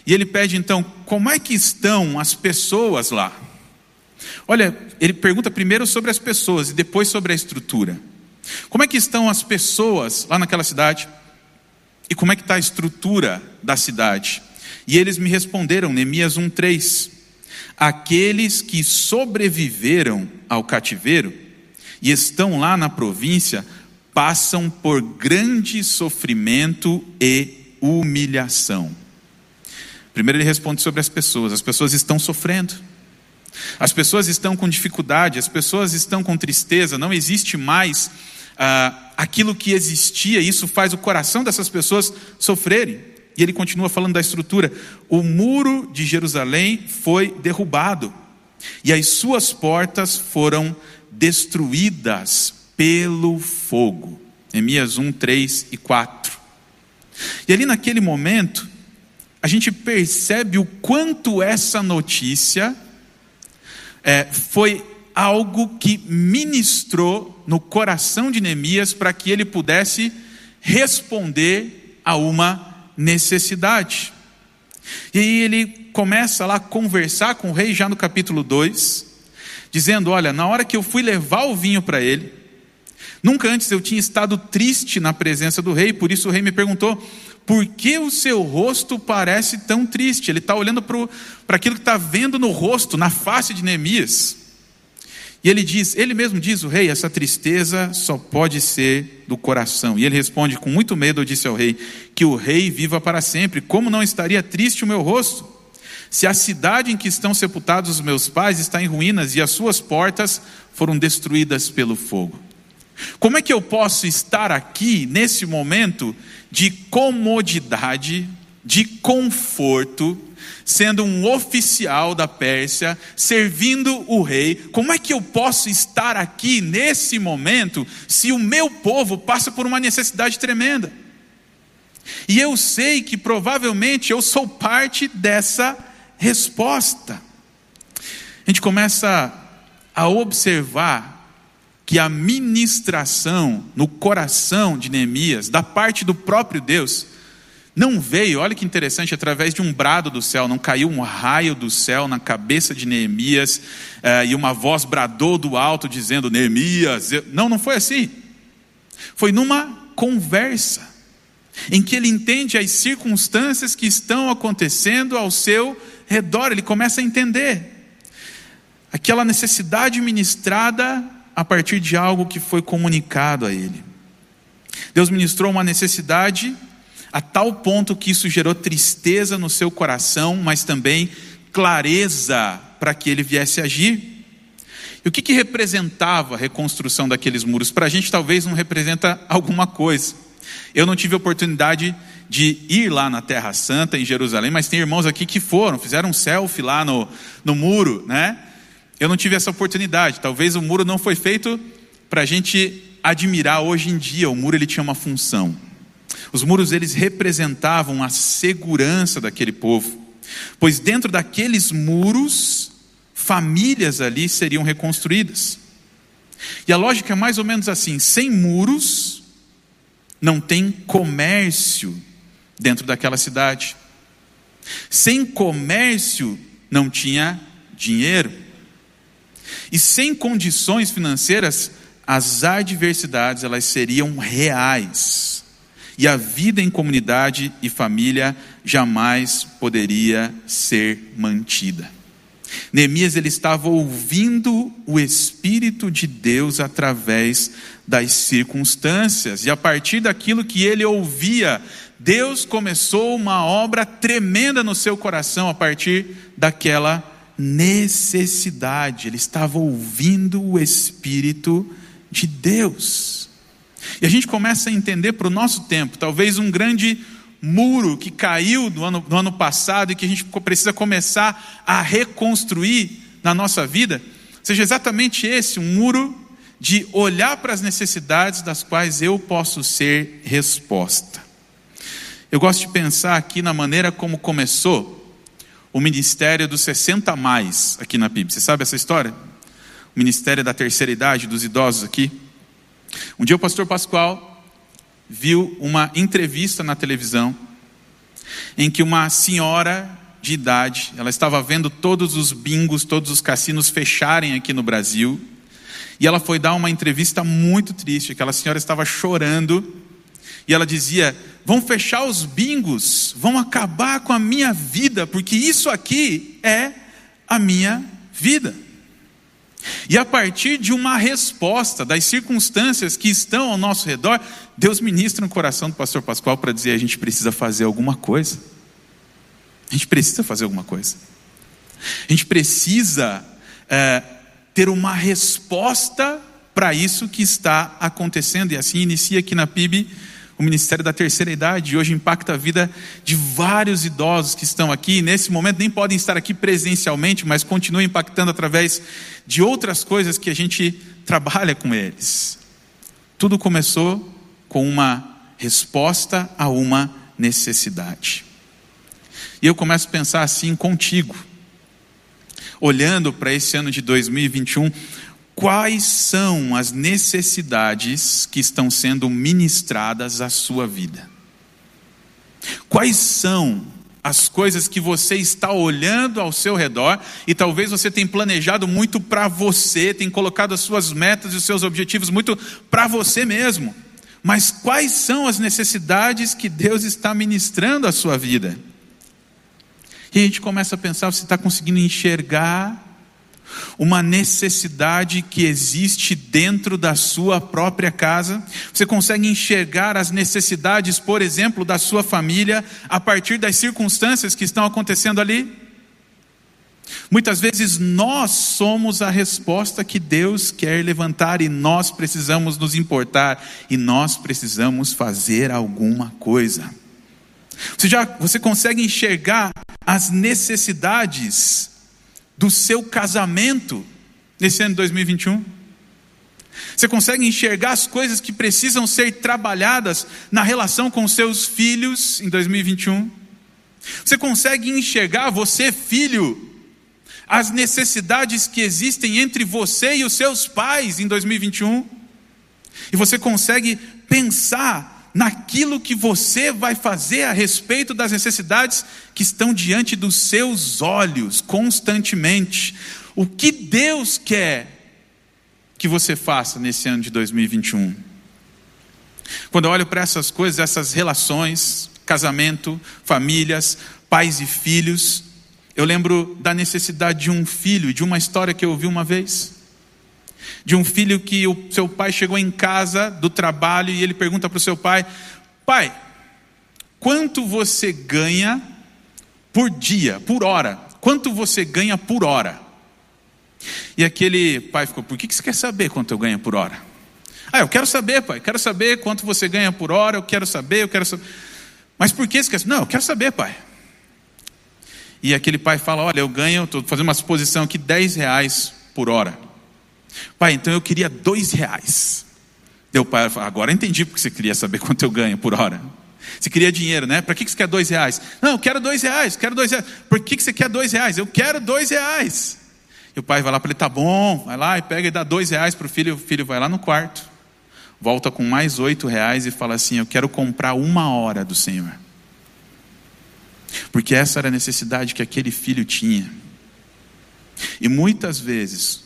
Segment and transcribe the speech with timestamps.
[0.05, 3.37] e ele pede então: como é que estão as pessoas lá?
[4.47, 7.99] Olha, ele pergunta primeiro sobre as pessoas e depois sobre a estrutura.
[8.69, 11.07] Como é que estão as pessoas lá naquela cidade?
[12.09, 14.41] E como é que está a estrutura da cidade?
[14.87, 17.09] E eles me responderam, Neemias 1:3,
[17.75, 21.33] aqueles que sobreviveram ao cativeiro
[22.01, 23.65] e estão lá na província
[24.13, 28.95] passam por grande sofrimento e humilhação.
[30.15, 31.53] Primeiro ele responde sobre as pessoas.
[31.53, 32.73] As pessoas estão sofrendo.
[33.79, 38.11] As pessoas estão com dificuldade, as pessoas estão com tristeza, não existe mais
[38.57, 42.99] ah, aquilo que existia, isso faz o coração dessas pessoas sofrerem.
[43.37, 44.71] E ele continua falando da estrutura.
[45.07, 48.13] O muro de Jerusalém foi derrubado,
[48.83, 50.75] e as suas portas foram
[51.11, 54.19] destruídas pelo fogo.
[54.53, 56.33] Emias 1, 3 e 4.
[57.47, 58.67] E ali naquele momento,
[59.45, 62.75] a gente percebe o quanto essa notícia
[64.03, 64.83] é, foi
[65.13, 70.11] algo que ministrou no coração de Neemias para que ele pudesse
[70.59, 74.11] responder a uma necessidade.
[75.13, 79.05] E aí ele começa lá a conversar com o rei, já no capítulo 2,
[79.69, 82.33] dizendo: Olha, na hora que eu fui levar o vinho para ele,
[83.21, 86.51] nunca antes eu tinha estado triste na presença do rei, por isso o rei me
[86.51, 86.99] perguntou:
[87.45, 90.31] Por que o seu rosto parece tão triste?
[90.31, 94.37] Ele está olhando para aquilo que está vendo no rosto, na face de Neemias.
[95.43, 99.97] E ele diz, ele mesmo diz, o rei, essa tristeza só pode ser do coração.
[99.97, 101.77] E ele responde com muito medo, eu disse ao rei,
[102.15, 103.61] que o rei viva para sempre.
[103.61, 105.47] Como não estaria triste o meu rosto?
[106.09, 109.51] Se a cidade em que estão sepultados os meus pais está em ruínas e as
[109.51, 110.41] suas portas
[110.73, 112.39] foram destruídas pelo fogo.
[113.19, 116.15] Como é que eu posso estar aqui nesse momento
[116.55, 118.29] de comodidade,
[118.63, 120.17] de conforto,
[120.63, 124.55] sendo um oficial da Pérsia, servindo o rei.
[124.71, 129.65] Como é que eu posso estar aqui nesse momento se o meu povo passa por
[129.65, 130.93] uma necessidade tremenda?
[132.25, 135.77] E eu sei que provavelmente eu sou parte dessa
[136.17, 137.21] resposta.
[138.47, 139.29] A gente começa
[139.93, 141.14] a observar
[141.85, 147.05] que a ministração no coração de Neemias, da parte do próprio Deus,
[147.75, 151.53] não veio, olha que interessante, através de um brado do céu, não caiu um raio
[151.53, 153.61] do céu na cabeça de Neemias
[154.01, 157.11] eh, e uma voz bradou do alto dizendo: Neemias.
[157.33, 158.09] Não, não foi assim.
[159.13, 160.87] Foi numa conversa,
[161.69, 167.03] em que ele entende as circunstâncias que estão acontecendo ao seu redor, ele começa a
[167.03, 167.73] entender
[168.91, 171.03] aquela necessidade ministrada
[171.35, 173.83] a partir de algo que foi comunicado a ele.
[174.93, 176.55] Deus ministrou uma necessidade
[177.11, 181.09] a tal ponto que isso gerou tristeza no seu coração, mas também
[181.51, 184.25] clareza para que ele viesse agir.
[185.03, 187.71] E o que, que representava a reconstrução daqueles muros?
[187.71, 190.15] Para a gente talvez não representa alguma coisa.
[190.73, 191.95] Eu não tive oportunidade
[192.27, 196.09] de ir lá na Terra Santa, em Jerusalém, mas tem irmãos aqui que foram, fizeram
[196.09, 197.07] um selfie lá no,
[197.43, 198.37] no muro, né?
[198.99, 200.19] Eu não tive essa oportunidade.
[200.19, 201.59] Talvez o muro não foi feito
[202.09, 204.29] para a gente admirar hoje em dia.
[204.29, 205.55] O muro ele tinha uma função.
[206.31, 210.05] Os muros eles representavam a segurança daquele povo,
[210.59, 212.71] pois dentro daqueles muros
[213.13, 215.59] famílias ali seriam reconstruídas.
[216.67, 219.23] E a lógica é mais ou menos assim: sem muros
[220.21, 221.95] não tem comércio
[222.59, 223.75] dentro daquela cidade.
[224.89, 227.39] Sem comércio não tinha
[227.75, 228.44] dinheiro.
[229.71, 231.71] E sem condições financeiras,
[232.05, 235.35] as adversidades elas seriam reais
[235.97, 241.89] e a vida em comunidade e família jamais poderia ser mantida.
[242.71, 247.51] Neemias ele estava ouvindo o Espírito de Deus através
[247.87, 251.61] das circunstâncias, e a partir daquilo que ele ouvia,
[251.99, 259.07] Deus começou uma obra tremenda no seu coração a partir daquela necessidade.
[259.07, 261.69] Ele estava ouvindo o Espírito
[262.09, 263.29] de Deus.
[264.01, 266.99] E a gente começa a entender para o nosso tempo, talvez um grande
[267.41, 271.81] muro que caiu no ano, no ano passado e que a gente precisa começar a
[271.81, 274.01] reconstruir na nossa vida,
[274.41, 276.15] seja exatamente esse, um muro
[276.59, 281.23] de olhar para as necessidades das quais eu posso ser resposta.
[282.31, 285.04] Eu gosto de pensar aqui na maneira como começou
[285.75, 288.31] o ministério dos 60 mais aqui na PIB.
[288.31, 289.13] Você sabe essa história?
[289.93, 292.09] O ministério da terceira idade, dos idosos aqui.
[293.19, 294.41] Um dia o pastor Pascoal
[295.09, 297.35] viu uma entrevista na televisão
[298.57, 303.67] em que uma senhora de idade, ela estava vendo todos os bingos, todos os cassinos
[303.67, 305.19] fecharem aqui no Brasil,
[305.99, 309.75] e ela foi dar uma entrevista muito triste, aquela senhora estava chorando,
[310.47, 315.69] e ela dizia: "Vão fechar os bingos, vão acabar com a minha vida, porque isso
[315.69, 316.71] aqui é
[317.27, 317.83] a minha
[318.13, 318.55] vida".
[319.89, 324.19] E a partir de uma resposta das circunstâncias que estão ao nosso redor,
[324.57, 328.37] Deus ministra no coração do pastor Pascoal para dizer: a gente precisa fazer alguma coisa.
[329.69, 330.95] A gente precisa fazer alguma coisa.
[332.07, 333.25] A gente precisa
[333.69, 334.01] é,
[334.53, 336.21] ter uma resposta
[336.53, 338.51] para isso que está acontecendo.
[338.51, 339.89] E assim inicia aqui na PIB
[340.37, 342.69] o Ministério da Terceira Idade, hoje impacta a vida
[343.03, 347.83] de vários idosos que estão aqui, nesse momento nem podem estar aqui presencialmente, mas continuam
[347.83, 348.81] impactando através
[349.25, 350.71] de outras coisas que a gente
[351.05, 352.37] trabalha com eles.
[353.17, 354.13] Tudo começou
[354.49, 358.25] com uma resposta a uma necessidade.
[359.41, 361.15] E eu começo a pensar assim contigo,
[362.59, 364.69] olhando para esse ano de 2021,
[365.35, 371.09] quais são as necessidades que estão sendo ministradas à sua vida.
[372.69, 373.65] Quais são
[374.03, 378.99] as coisas que você está olhando ao seu redor e talvez você tenha planejado muito
[378.99, 382.37] para você, tem colocado as suas metas e os seus objetivos muito
[382.69, 383.75] para você mesmo.
[384.21, 388.57] Mas quais são as necessidades que Deus está ministrando à sua vida?
[390.13, 392.84] E a gente começa a pensar, você está conseguindo enxergar
[393.77, 398.43] uma necessidade que existe dentro da sua própria casa.
[398.73, 404.43] Você consegue enxergar as necessidades, por exemplo, da sua família a partir das circunstâncias que
[404.43, 405.65] estão acontecendo ali?
[407.09, 413.43] Muitas vezes nós somos a resposta que Deus quer levantar e nós precisamos nos importar
[413.69, 416.69] e nós precisamos fazer alguma coisa.
[417.77, 419.51] Você já você consegue enxergar
[419.85, 421.71] as necessidades
[422.37, 423.85] do seu casamento
[424.39, 425.43] nesse ano de 2021?
[426.75, 432.29] Você consegue enxergar as coisas que precisam ser trabalhadas na relação com seus filhos em
[432.29, 433.11] 2021?
[434.03, 436.53] Você consegue enxergar, você filho,
[437.27, 441.87] as necessidades que existem entre você e os seus pais em 2021?
[442.91, 443.75] E você consegue
[444.07, 450.81] pensar naquilo que você vai fazer a respeito das necessidades que estão diante dos seus
[450.81, 452.75] olhos constantemente.
[453.15, 454.67] O que Deus quer
[455.77, 457.95] que você faça nesse ano de 2021?
[459.49, 463.77] Quando eu olho para essas coisas, essas relações, casamento, famílias,
[464.09, 465.23] pais e filhos,
[465.77, 469.54] eu lembro da necessidade de um filho, de uma história que eu ouvi uma vez
[470.63, 474.49] de um filho que o seu pai chegou em casa do trabalho e ele pergunta
[474.49, 475.05] para o seu pai:
[475.65, 475.93] Pai,
[476.99, 478.61] quanto você ganha
[479.51, 480.79] por dia, por hora?
[480.99, 482.59] Quanto você ganha por hora?
[483.97, 486.81] E aquele pai ficou: Por que você quer saber quanto eu ganho por hora?
[487.51, 490.83] Ah, eu quero saber, pai, quero saber quanto você ganha por hora, eu quero saber,
[490.83, 491.23] eu quero saber.
[491.97, 492.73] Mas por que você quer saber?
[492.73, 493.55] Não, eu quero saber, pai.
[495.21, 499.09] E aquele pai fala: Olha, eu ganho, estou fazendo uma suposição aqui, 10 reais por
[499.09, 499.37] hora.
[500.37, 502.25] Pai, então eu queria dois reais.
[502.91, 505.81] Deu pai, agora entendi porque você queria saber quanto eu ganho por hora.
[506.39, 507.21] Você queria dinheiro, né?
[507.21, 508.21] Para que você quer dois reais?
[508.41, 509.85] Não, eu quero dois reais, quero dois reais.
[510.09, 511.17] Por que você quer dois reais?
[511.17, 512.57] Eu quero dois reais.
[513.15, 515.23] E o pai vai lá para ele, tá bom, vai lá e pega e dá
[515.23, 516.15] dois reais para o filho.
[516.15, 517.23] O filho vai lá no quarto,
[518.01, 521.93] volta com mais oito reais e fala assim: Eu quero comprar uma hora do Senhor.
[523.91, 526.29] Porque essa era a necessidade que aquele filho tinha.
[527.79, 529.04] E muitas vezes,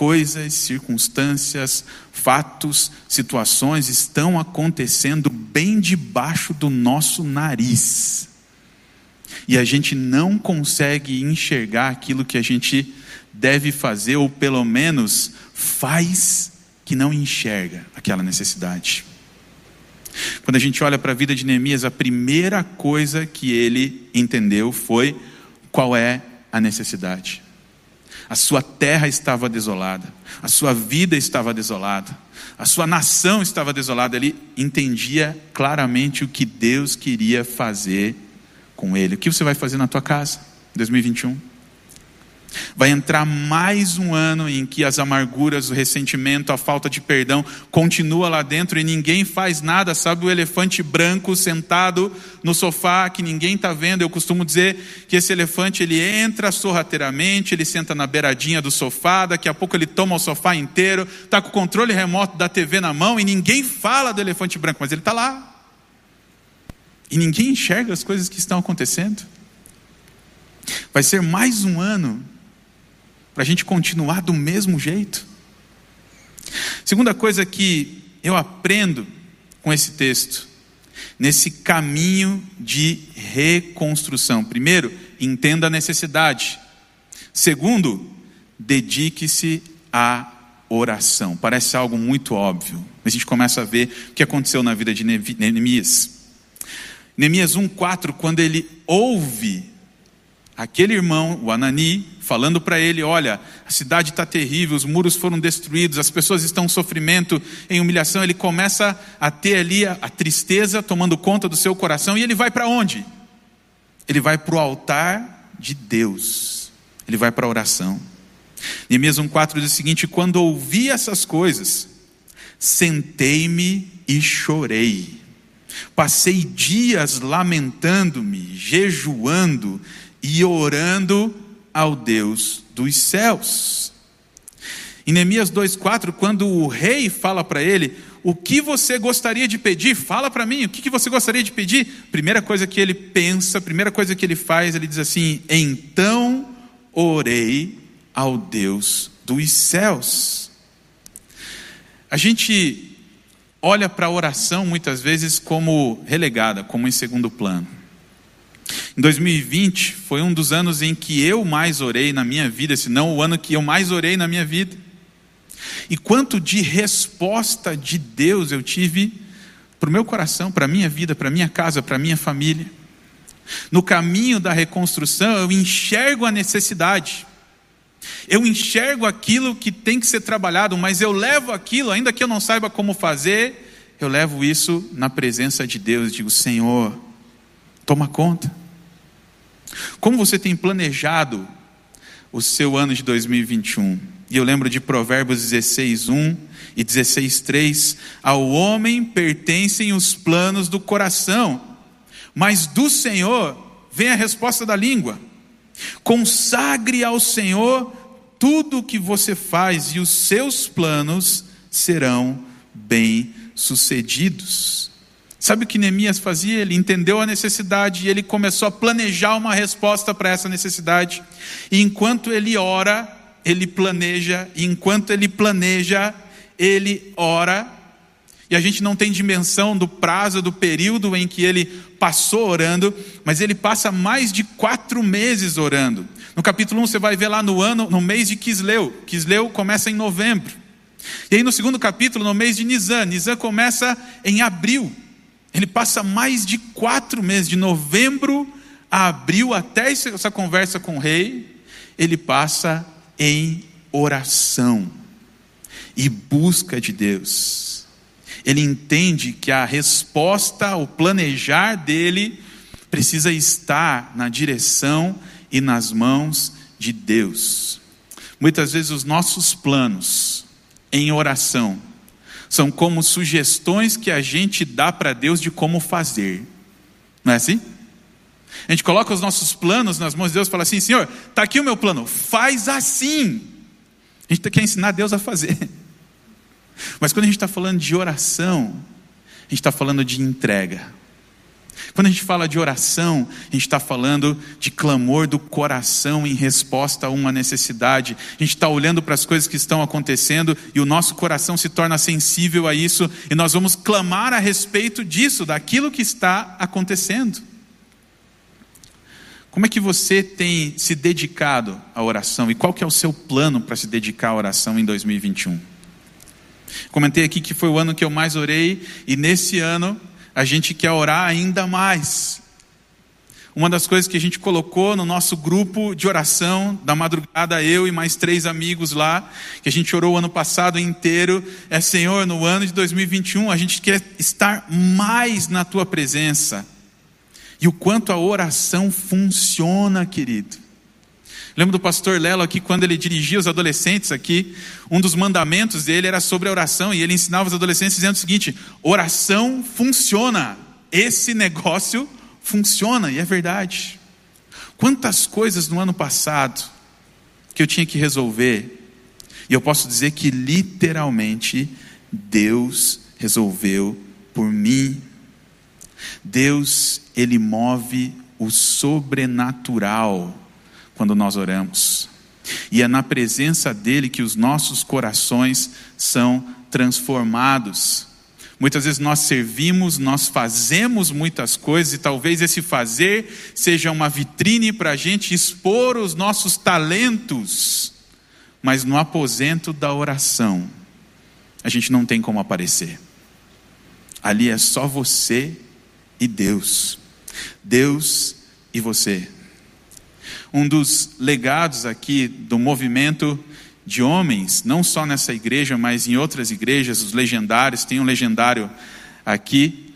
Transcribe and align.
coisas, 0.00 0.54
circunstâncias, 0.54 1.84
fatos, 2.10 2.90
situações 3.06 3.90
estão 3.90 4.40
acontecendo 4.40 5.28
bem 5.28 5.78
debaixo 5.78 6.54
do 6.54 6.70
nosso 6.70 7.22
nariz. 7.22 8.26
E 9.46 9.58
a 9.58 9.62
gente 9.62 9.94
não 9.94 10.38
consegue 10.38 11.22
enxergar 11.22 11.90
aquilo 11.90 12.24
que 12.24 12.38
a 12.38 12.42
gente 12.42 12.94
deve 13.30 13.70
fazer, 13.70 14.16
ou 14.16 14.30
pelo 14.30 14.64
menos 14.64 15.32
faz 15.52 16.52
que 16.82 16.96
não 16.96 17.12
enxerga 17.12 17.84
aquela 17.94 18.22
necessidade. 18.22 19.04
Quando 20.46 20.56
a 20.56 20.60
gente 20.60 20.82
olha 20.82 20.98
para 20.98 21.12
a 21.12 21.14
vida 21.14 21.34
de 21.34 21.44
Neemias, 21.44 21.84
a 21.84 21.90
primeira 21.90 22.64
coisa 22.64 23.26
que 23.26 23.52
ele 23.52 24.08
entendeu 24.14 24.72
foi 24.72 25.14
qual 25.70 25.94
é 25.94 26.22
a 26.50 26.58
necessidade. 26.58 27.42
A 28.30 28.36
sua 28.36 28.62
terra 28.62 29.08
estava 29.08 29.48
desolada, 29.48 30.06
a 30.40 30.46
sua 30.46 30.72
vida 30.72 31.16
estava 31.16 31.52
desolada, 31.52 32.16
a 32.56 32.64
sua 32.64 32.86
nação 32.86 33.42
estava 33.42 33.72
desolada. 33.72 34.16
Ele 34.16 34.36
entendia 34.56 35.36
claramente 35.52 36.22
o 36.22 36.28
que 36.28 36.44
Deus 36.44 36.94
queria 36.94 37.44
fazer 37.44 38.14
com 38.76 38.96
ele. 38.96 39.16
O 39.16 39.18
que 39.18 39.32
você 39.32 39.42
vai 39.42 39.54
fazer 39.54 39.76
na 39.78 39.88
tua 39.88 40.00
casa 40.00 40.38
em 40.76 40.78
2021? 40.78 41.49
Vai 42.74 42.90
entrar 42.90 43.24
mais 43.24 43.98
um 43.98 44.14
ano 44.14 44.48
em 44.48 44.66
que 44.66 44.84
as 44.84 44.98
amarguras, 44.98 45.70
o 45.70 45.74
ressentimento, 45.74 46.52
a 46.52 46.56
falta 46.56 46.90
de 46.90 47.00
perdão 47.00 47.44
continua 47.70 48.28
lá 48.28 48.42
dentro 48.42 48.78
e 48.78 48.84
ninguém 48.84 49.24
faz 49.24 49.60
nada. 49.60 49.94
Sabe 49.94 50.26
o 50.26 50.30
elefante 50.30 50.82
branco 50.82 51.36
sentado 51.36 52.12
no 52.42 52.54
sofá 52.54 53.08
que 53.08 53.22
ninguém 53.22 53.54
está 53.54 53.72
vendo? 53.72 54.02
Eu 54.02 54.10
costumo 54.10 54.44
dizer 54.44 55.06
que 55.08 55.16
esse 55.16 55.32
elefante 55.32 55.82
ele 55.82 56.00
entra 56.00 56.50
sorrateiramente, 56.50 57.54
ele 57.54 57.64
senta 57.64 57.94
na 57.94 58.06
beiradinha 58.06 58.60
do 58.60 58.70
sofá, 58.70 59.26
daqui 59.26 59.48
a 59.48 59.54
pouco 59.54 59.76
ele 59.76 59.86
toma 59.86 60.16
o 60.16 60.18
sofá 60.18 60.54
inteiro, 60.54 61.06
está 61.24 61.40
com 61.40 61.48
o 61.48 61.52
controle 61.52 61.92
remoto 61.92 62.36
da 62.36 62.48
TV 62.48 62.80
na 62.80 62.92
mão 62.92 63.20
e 63.20 63.24
ninguém 63.24 63.62
fala 63.62 64.12
do 64.12 64.20
elefante 64.20 64.58
branco, 64.58 64.78
mas 64.80 64.90
ele 64.90 65.00
está 65.00 65.12
lá. 65.12 65.46
E 67.10 67.18
ninguém 67.18 67.50
enxerga 67.50 67.92
as 67.92 68.04
coisas 68.04 68.28
que 68.28 68.38
estão 68.38 68.58
acontecendo. 68.58 69.22
Vai 70.92 71.02
ser 71.02 71.20
mais 71.22 71.64
um 71.64 71.80
ano 71.80 72.24
para 73.34 73.42
a 73.42 73.46
gente 73.46 73.64
continuar 73.64 74.22
do 74.22 74.32
mesmo 74.32 74.78
jeito? 74.78 75.26
Segunda 76.84 77.14
coisa 77.14 77.44
que 77.46 78.02
eu 78.22 78.36
aprendo 78.36 79.06
com 79.62 79.72
esse 79.72 79.92
texto, 79.92 80.48
nesse 81.18 81.50
caminho 81.50 82.42
de 82.58 83.00
reconstrução. 83.14 84.44
Primeiro, 84.44 84.92
entenda 85.20 85.66
a 85.66 85.70
necessidade. 85.70 86.58
Segundo, 87.32 88.10
dedique-se 88.58 89.62
à 89.92 90.32
oração. 90.68 91.36
Parece 91.36 91.76
algo 91.76 91.96
muito 91.98 92.34
óbvio, 92.34 92.84
mas 93.04 93.12
a 93.12 93.14
gente 93.14 93.26
começa 93.26 93.60
a 93.60 93.64
ver 93.64 94.08
o 94.10 94.14
que 94.14 94.22
aconteceu 94.22 94.62
na 94.62 94.74
vida 94.74 94.94
de 94.94 95.04
Neemias. 95.04 96.20
Neemias 97.16 97.56
1,4, 97.56 98.12
quando 98.12 98.40
ele 98.40 98.68
ouve 98.86 99.69
aquele 100.62 100.92
irmão, 100.92 101.40
o 101.42 101.50
Anani, 101.50 102.06
falando 102.20 102.60
para 102.60 102.78
ele: 102.78 103.02
Olha, 103.02 103.40
a 103.66 103.70
cidade 103.70 104.10
está 104.10 104.26
terrível, 104.26 104.76
os 104.76 104.84
muros 104.84 105.16
foram 105.16 105.40
destruídos, 105.40 105.98
as 105.98 106.10
pessoas 106.10 106.44
estão 106.44 106.66
em 106.66 106.68
sofrimento, 106.68 107.40
em 107.68 107.80
humilhação. 107.80 108.22
Ele 108.22 108.34
começa 108.34 108.98
a 109.18 109.30
ter 109.30 109.56
ali 109.56 109.86
a, 109.86 109.96
a 110.02 110.08
tristeza 110.10 110.82
tomando 110.82 111.16
conta 111.16 111.48
do 111.48 111.56
seu 111.56 111.74
coração 111.74 112.16
e 112.16 112.22
ele 112.22 112.34
vai 112.34 112.50
para 112.50 112.68
onde? 112.68 113.04
Ele 114.06 114.20
vai 114.20 114.36
para 114.36 114.54
o 114.54 114.58
altar 114.58 115.50
de 115.58 115.74
Deus, 115.74 116.70
ele 117.08 117.16
vai 117.16 117.32
para 117.32 117.46
a 117.46 117.48
oração. 117.48 117.98
Neemias 118.88 119.18
1,4 119.18 119.60
diz 119.60 119.72
o 119.72 119.74
seguinte: 119.74 120.06
Quando 120.06 120.36
ouvi 120.36 120.90
essas 120.90 121.24
coisas, 121.24 121.88
sentei-me 122.58 123.90
e 124.06 124.20
chorei. 124.20 125.20
Passei 125.96 126.44
dias 126.44 127.20
lamentando-me, 127.20 128.54
jejuando 128.56 129.80
e 130.22 130.44
orando 130.44 131.34
ao 131.72 131.94
Deus 131.96 132.62
dos 132.74 132.96
céus. 132.96 133.92
Em 135.06 135.12
Neemias 135.12 135.50
2,4, 135.50 136.12
quando 136.12 136.46
o 136.46 136.66
rei 136.66 137.08
fala 137.08 137.42
para 137.42 137.62
ele, 137.62 137.96
o 138.22 138.34
que 138.34 138.60
você 138.60 138.98
gostaria 138.98 139.48
de 139.48 139.58
pedir? 139.58 139.94
Fala 139.94 140.30
para 140.30 140.44
mim, 140.44 140.64
o 140.64 140.68
que 140.68 140.90
você 140.90 141.08
gostaria 141.08 141.42
de 141.42 141.52
pedir? 141.52 141.86
Primeira 142.12 142.42
coisa 142.42 142.66
que 142.66 142.80
ele 142.80 142.92
pensa, 142.92 143.60
primeira 143.60 143.90
coisa 143.90 144.14
que 144.14 144.24
ele 144.26 144.36
faz, 144.36 144.74
ele 144.74 144.86
diz 144.86 144.98
assim: 144.98 145.40
Então 145.48 146.48
orei 146.92 147.78
ao 148.14 148.36
Deus 148.36 149.10
dos 149.24 149.50
céus. 149.50 150.50
A 152.10 152.16
gente 152.16 152.96
olha 153.62 153.88
para 153.88 154.06
a 154.06 154.10
oração 154.10 154.66
muitas 154.66 155.00
vezes 155.00 155.38
como 155.38 156.02
relegada, 156.06 156.62
como 156.62 156.86
em 156.86 156.90
segundo 156.90 157.30
plano. 157.30 157.66
Em 158.96 159.00
2020 159.00 159.94
foi 159.94 160.22
um 160.22 160.32
dos 160.32 160.52
anos 160.52 160.82
em 160.82 160.94
que 160.94 161.22
eu 161.22 161.44
mais 161.44 161.80
orei 161.80 162.12
na 162.12 162.24
minha 162.24 162.48
vida, 162.48 162.76
se 162.76 162.88
não 162.88 163.16
o 163.16 163.22
ano 163.22 163.38
que 163.38 163.54
eu 163.54 163.62
mais 163.62 163.90
orei 163.90 164.16
na 164.16 164.28
minha 164.28 164.44
vida. 164.44 164.76
E 165.88 165.96
quanto 165.96 166.40
de 166.40 166.60
resposta 166.60 167.76
de 167.76 167.98
Deus 167.98 168.52
eu 168.52 168.62
tive 168.62 169.12
para 169.78 169.88
o 169.88 169.92
meu 169.92 170.04
coração, 170.04 170.50
para 170.50 170.64
a 170.64 170.68
minha 170.68 170.88
vida, 170.88 171.14
para 171.14 171.28
a 171.28 171.30
minha 171.30 171.48
casa, 171.48 171.82
para 171.82 171.96
a 171.96 171.98
minha 171.98 172.16
família. 172.16 172.66
No 173.70 173.82
caminho 173.82 174.38
da 174.38 174.52
reconstrução, 174.52 175.36
eu 175.36 175.50
enxergo 175.50 176.24
a 176.24 176.30
necessidade. 176.30 177.26
Eu 178.28 178.46
enxergo 178.46 179.06
aquilo 179.06 179.54
que 179.54 179.72
tem 179.72 179.98
que 179.98 180.06
ser 180.06 180.20
trabalhado, 180.20 180.76
mas 180.76 181.00
eu 181.00 181.12
levo 181.12 181.52
aquilo, 181.52 181.90
ainda 181.90 182.12
que 182.12 182.22
eu 182.22 182.28
não 182.28 182.40
saiba 182.40 182.70
como 182.70 182.94
fazer, 182.94 183.96
eu 184.00 184.08
levo 184.08 184.44
isso 184.44 184.88
na 184.92 185.10
presença 185.10 185.66
de 185.66 185.78
Deus. 185.78 186.12
Digo, 186.12 186.30
Senhor, 186.30 186.98
Toma 187.90 188.06
conta. 188.06 188.59
Como 190.00 190.16
você 190.16 190.38
tem 190.38 190.56
planejado 190.56 191.46
o 192.32 192.40
seu 192.40 192.76
ano 192.76 192.94
de 192.94 193.02
2021? 193.02 193.98
E 194.30 194.36
eu 194.36 194.44
lembro 194.44 194.70
de 194.70 194.78
Provérbios 194.78 195.42
16, 195.42 196.08
1 196.08 196.36
e 196.76 196.84
16, 196.84 197.40
3. 197.40 197.96
Ao 198.22 198.48
homem 198.48 199.04
pertencem 199.04 199.92
os 199.92 200.14
planos 200.14 200.68
do 200.68 200.78
coração, 200.78 201.60
mas 202.34 202.66
do 202.66 202.88
Senhor 202.88 203.88
vem 203.92 204.10
a 204.10 204.14
resposta 204.14 204.64
da 204.64 204.76
língua. 204.76 205.18
Consagre 206.04 207.02
ao 207.02 207.18
Senhor 207.18 207.92
tudo 208.38 208.78
o 208.78 208.82
que 208.82 208.98
você 208.98 209.34
faz, 209.34 209.94
e 209.94 209.98
os 209.98 210.08
seus 210.08 210.68
planos 210.68 211.44
serão 211.70 212.42
bem-sucedidos. 212.72 214.89
Sabe 215.40 215.64
o 215.64 215.66
que 215.66 215.78
Neemias 215.78 216.18
fazia? 216.18 216.60
Ele 216.60 216.74
entendeu 216.74 217.18
a 217.18 217.24
necessidade 217.24 218.06
e 218.06 218.10
ele 218.10 218.22
começou 218.22 218.68
a 218.68 218.70
planejar 218.70 219.36
uma 219.36 219.54
resposta 219.54 220.12
para 220.12 220.28
essa 220.28 220.50
necessidade. 220.50 221.22
E 221.72 221.80
enquanto 221.80 222.30
ele 222.30 222.58
ora, 222.58 223.08
ele 223.42 223.66
planeja, 223.66 224.46
e 224.54 224.66
enquanto 224.66 225.10
ele 225.10 225.26
planeja, 225.26 226.12
ele 226.58 227.14
ora. 227.16 227.66
E 228.50 228.54
a 228.54 228.60
gente 228.60 228.82
não 228.82 228.94
tem 228.94 229.10
dimensão 229.10 229.74
do 229.74 229.88
prazo, 229.88 230.42
do 230.42 230.52
período 230.52 231.16
em 231.16 231.26
que 231.26 231.42
ele 231.42 231.64
passou 231.98 232.46
orando, 232.50 232.94
mas 233.24 233.40
ele 233.40 233.54
passa 233.54 233.90
mais 233.90 234.30
de 234.30 234.44
quatro 234.44 235.02
meses 235.02 235.56
orando. 235.56 236.06
No 236.36 236.42
capítulo 236.42 236.82
1 236.82 236.86
você 236.86 236.98
vai 236.98 237.16
ver 237.16 237.28
lá 237.28 237.42
no 237.42 237.62
ano, 237.62 237.88
no 237.88 238.00
mês 238.00 238.28
de 238.28 238.36
Quisleu. 238.36 238.92
Quisleu 239.06 239.48
começa 239.48 239.90
em 239.90 239.94
novembro. 239.94 240.52
E 241.30 241.36
aí 241.36 241.42
no 241.42 241.50
segundo 241.50 241.78
capítulo, 241.78 242.26
no 242.26 242.34
mês 242.34 242.56
de 242.56 242.64
Nisan, 242.64 243.06
Nisan 243.06 243.36
começa 243.36 243.96
em 244.22 244.42
abril. 244.42 244.92
Ele 245.52 245.66
passa 245.66 246.02
mais 246.02 246.46
de 246.46 246.58
quatro 246.58 247.22
meses, 247.22 247.48
de 247.48 247.56
novembro 247.56 248.46
a 248.90 249.06
abril, 249.06 249.54
até 249.54 249.92
essa 249.92 250.30
conversa 250.30 250.80
com 250.80 250.96
o 250.96 251.00
rei, 251.00 251.62
ele 251.96 252.16
passa 252.16 252.84
em 253.18 253.64
oração 253.92 254.90
e 255.96 256.08
busca 256.08 256.80
de 256.80 256.92
Deus. 256.92 257.86
Ele 258.44 258.60
entende 258.60 259.32
que 259.32 259.52
a 259.52 259.64
resposta, 259.64 260.74
o 260.76 260.86
planejar 260.86 261.76
dele, 261.76 262.42
precisa 262.90 263.30
estar 263.30 264.12
na 264.16 264.28
direção 264.28 265.16
e 265.52 265.60
nas 265.60 265.92
mãos 265.92 266.54
de 266.78 266.92
Deus. 266.92 267.80
Muitas 268.40 268.72
vezes 268.72 268.90
os 268.90 269.04
nossos 269.04 269.54
planos 269.54 270.46
em 270.90 271.12
oração 271.12 271.80
são 272.50 272.68
como 272.68 273.00
sugestões 273.00 273.96
que 273.96 274.10
a 274.10 274.20
gente 274.20 274.64
dá 274.64 274.90
para 274.90 275.12
Deus 275.12 275.40
de 275.40 275.52
como 275.52 275.78
fazer. 275.78 276.44
Não 277.24 277.32
é 277.32 277.36
assim? 277.36 277.62
A 278.66 278.72
gente 278.72 278.82
coloca 278.82 279.14
os 279.14 279.20
nossos 279.20 279.54
planos 279.54 280.00
nas 280.00 280.16
mãos 280.16 280.32
de 280.32 280.34
Deus 280.34 280.48
e 280.48 280.50
fala 280.50 280.64
assim: 280.64 280.80
Senhor, 280.80 281.08
está 281.28 281.44
aqui 281.44 281.60
o 281.60 281.64
meu 281.64 281.76
plano, 281.76 282.04
faz 282.04 282.68
assim. 282.68 283.40
A 284.28 284.34
gente 284.34 284.50
quer 284.50 284.64
ensinar 284.64 284.90
Deus 284.90 285.12
a 285.12 285.18
fazer. 285.18 285.56
Mas 286.98 287.12
quando 287.12 287.22
a 287.22 287.26
gente 287.26 287.36
está 287.36 287.46
falando 287.46 287.78
de 287.78 287.94
oração, 287.94 288.74
a 289.38 289.42
gente 289.42 289.60
está 289.60 289.70
falando 289.70 290.04
de 290.04 290.20
entrega. 290.20 290.92
Quando 291.94 292.06
a 292.06 292.10
gente 292.10 292.22
fala 292.22 292.48
de 292.48 292.58
oração, 292.58 293.26
a 293.30 293.52
gente 293.52 293.66
está 293.66 293.80
falando 293.80 294.36
de 294.58 294.70
clamor 294.70 295.26
do 295.26 295.38
coração 295.38 296.26
em 296.26 296.34
resposta 296.34 297.06
a 297.06 297.10
uma 297.10 297.32
necessidade. 297.32 298.16
A 298.38 298.42
gente 298.42 298.54
está 298.54 298.68
olhando 298.68 299.02
para 299.02 299.14
as 299.14 299.24
coisas 299.24 299.48
que 299.48 299.56
estão 299.56 299.82
acontecendo 299.82 300.56
e 300.74 300.80
o 300.80 300.86
nosso 300.86 301.14
coração 301.14 301.56
se 301.56 301.68
torna 301.68 301.98
sensível 301.98 302.68
a 302.68 302.74
isso 302.74 303.10
e 303.30 303.34
nós 303.34 303.52
vamos 303.52 303.74
clamar 303.74 304.32
a 304.32 304.38
respeito 304.38 305.04
disso, 305.04 305.44
daquilo 305.44 305.90
que 305.90 306.02
está 306.02 306.56
acontecendo. 306.58 307.42
Como 309.50 309.66
é 309.66 309.68
que 309.68 309.80
você 309.80 310.22
tem 310.22 310.74
se 310.78 310.94
dedicado 310.94 311.80
à 311.92 312.02
oração 312.02 312.50
e 312.50 312.54
qual 312.54 312.72
que 312.72 312.84
é 312.84 312.86
o 312.86 312.90
seu 312.90 313.12
plano 313.12 313.60
para 313.60 313.74
se 313.74 313.88
dedicar 313.88 314.28
à 314.28 314.34
oração 314.34 314.78
em 314.78 314.84
2021? 314.84 315.58
Comentei 316.92 317.24
aqui 317.24 317.40
que 317.40 317.52
foi 317.52 317.68
o 317.68 317.76
ano 317.76 317.94
que 317.94 318.04
eu 318.04 318.10
mais 318.10 318.36
orei 318.36 318.86
e 319.08 319.16
nesse 319.16 319.58
ano 319.58 320.00
a 320.40 320.44
gente 320.46 320.72
quer 320.72 320.90
orar 320.90 321.28
ainda 321.28 321.66
mais. 321.66 322.40
Uma 323.54 323.68
das 323.68 323.86
coisas 323.86 324.08
que 324.08 324.16
a 324.16 324.20
gente 324.20 324.38
colocou 324.38 324.96
no 324.96 325.04
nosso 325.04 325.36
grupo 325.36 325.94
de 325.94 326.08
oração 326.08 326.80
da 326.82 326.96
madrugada, 326.96 327.62
eu 327.62 327.86
e 327.86 327.92
mais 327.92 328.16
três 328.16 328.46
amigos 328.46 328.92
lá, 328.92 329.30
que 329.62 329.68
a 329.68 329.72
gente 329.72 329.94
orou 329.94 330.14
o 330.14 330.16
ano 330.16 330.30
passado 330.30 330.78
inteiro, 330.78 331.44
é 331.68 331.78
Senhor, 331.78 332.26
no 332.26 332.42
ano 332.46 332.66
de 332.66 332.72
2021 332.72 333.50
a 333.50 333.56
gente 333.58 333.82
quer 333.82 334.00
estar 334.18 334.64
mais 334.70 335.46
na 335.48 335.62
tua 335.62 335.84
presença. 335.84 336.66
E 337.60 337.68
o 337.68 337.72
quanto 337.72 338.10
a 338.10 338.16
oração 338.16 338.90
funciona, 338.90 340.06
querido. 340.06 340.56
Lembro 341.56 341.72
do 341.72 341.80
pastor 341.80 342.20
Lelo 342.20 342.42
aqui, 342.42 342.60
quando 342.60 342.84
ele 342.84 342.96
dirigia 342.96 343.38
os 343.38 343.46
adolescentes 343.46 344.12
aqui, 344.12 344.54
um 344.90 345.00
dos 345.00 345.14
mandamentos 345.14 345.84
dele 345.84 346.06
era 346.06 346.20
sobre 346.20 346.48
a 346.48 346.52
oração, 346.52 346.94
e 346.94 347.02
ele 347.02 347.14
ensinava 347.14 347.48
os 347.48 347.54
adolescentes 347.54 347.96
dizendo 347.96 348.14
o 348.14 348.18
seguinte: 348.18 348.56
oração 348.82 349.62
funciona, 349.62 350.56
esse 350.90 351.34
negócio 351.34 352.08
funciona, 352.42 353.10
e 353.10 353.18
é 353.18 353.24
verdade. 353.24 353.98
Quantas 354.76 355.26
coisas 355.26 355.68
no 355.68 355.78
ano 355.78 355.92
passado 355.92 356.62
que 357.54 357.62
eu 357.62 357.66
tinha 357.66 357.84
que 357.84 357.98
resolver, 357.98 358.78
e 359.48 359.52
eu 359.52 359.60
posso 359.60 359.88
dizer 359.88 360.12
que 360.12 360.30
literalmente 360.30 361.68
Deus 362.10 363.00
resolveu 363.18 364.00
por 364.32 364.50
mim. 364.50 365.00
Deus, 366.24 367.02
Ele 367.14 367.38
move 367.38 368.14
o 368.38 368.50
sobrenatural 368.50 370.36
quando 371.00 371.14
nós 371.14 371.34
oramos. 371.34 372.10
E 372.70 372.82
é 372.82 372.86
na 372.86 373.02
presença 373.02 373.72
dele 373.72 374.10
que 374.10 374.20
os 374.20 374.36
nossos 374.36 374.84
corações 374.84 375.70
são 375.96 376.46
transformados. 376.70 378.06
Muitas 378.58 378.84
vezes 378.84 378.98
nós 378.98 379.20
servimos, 379.20 379.96
nós 379.96 380.28
fazemos 380.28 381.10
muitas 381.10 381.56
coisas, 381.56 381.94
e 381.94 381.98
talvez 381.98 382.42
esse 382.42 382.60
fazer 382.60 383.52
seja 383.54 383.90
uma 383.90 384.10
vitrine 384.10 384.74
para 384.74 384.90
a 384.90 384.96
gente 384.96 385.32
expor 385.32 385.96
os 385.96 386.14
nossos 386.14 386.58
talentos, 386.58 387.94
mas 388.62 388.84
no 388.84 388.98
aposento 388.98 389.72
da 389.72 389.94
oração, 389.94 390.68
a 391.64 391.70
gente 391.70 391.90
não 391.90 392.04
tem 392.04 392.20
como 392.20 392.38
aparecer. 392.38 393.00
Ali 394.22 394.50
é 394.50 394.58
só 394.58 394.86
você 394.86 395.56
e 396.20 396.28
Deus. 396.28 396.98
Deus 397.64 398.36
e 398.74 398.80
você. 398.80 399.39
Um 400.52 400.66
dos 400.66 401.10
legados 401.18 401.86
aqui 401.86 402.26
do 402.26 402.58
movimento 402.58 403.38
de 403.86 404.02
homens, 404.02 404.62
não 404.64 404.82
só 404.82 405.06
nessa 405.06 405.32
igreja, 405.32 405.76
mas 405.78 406.06
em 406.06 406.16
outras 406.16 406.50
igrejas, 406.50 407.02
os 407.02 407.12
legendários, 407.12 407.84
tem 407.84 408.00
um 408.00 408.04
legendário 408.04 408.70
aqui, 409.24 409.94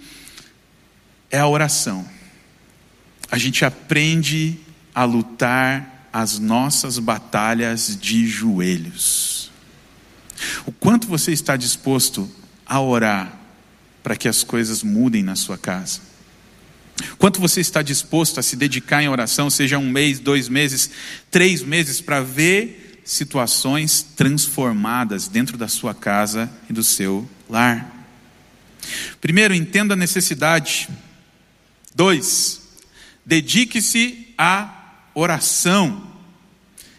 é 1.31 1.39
a 1.39 1.47
oração. 1.47 2.05
A 3.31 3.39
gente 3.39 3.65
aprende 3.65 4.59
a 4.95 5.05
lutar 5.05 6.09
as 6.13 6.39
nossas 6.39 6.99
batalhas 6.99 7.99
de 8.01 8.27
joelhos. 8.27 9.51
O 10.67 10.73
quanto 10.73 11.09
você 11.09 11.33
está 11.33 11.57
disposto 11.57 12.31
a 12.65 12.81
orar 12.81 13.37
para 14.03 14.17
que 14.17 14.29
as 14.29 14.45
coisas 14.45 14.83
mudem 14.83 15.23
na 15.23 15.35
sua 15.35 15.59
casa? 15.59 16.01
Quanto 17.19 17.41
você 17.41 17.61
está 17.61 17.83
disposto 17.83 18.39
a 18.39 18.43
se 18.43 18.57
dedicar 18.57 19.03
em 19.03 19.09
oração, 19.09 19.51
seja 19.51 19.79
um 19.79 19.89
mês, 19.89 20.21
dois 20.21 20.49
meses, 20.49 20.91
três 21.31 21.63
meses, 21.63 22.01
para 22.01 22.21
ver 22.21 23.01
situações 23.05 24.03
transformadas 24.17 25.29
dentro 25.29 25.59
da 25.59 25.69
sua 25.69 25.95
casa 25.95 26.51
e 26.69 26.73
do 26.73 26.85
seu 26.85 27.29
lar? 27.49 28.07
Primeiro, 29.21 29.55
entenda 29.55 29.95
a 29.95 29.97
necessidade. 29.97 30.89
Dois, 31.95 32.61
dedique-se 33.25 34.29
à 34.37 35.09
oração. 35.15 36.13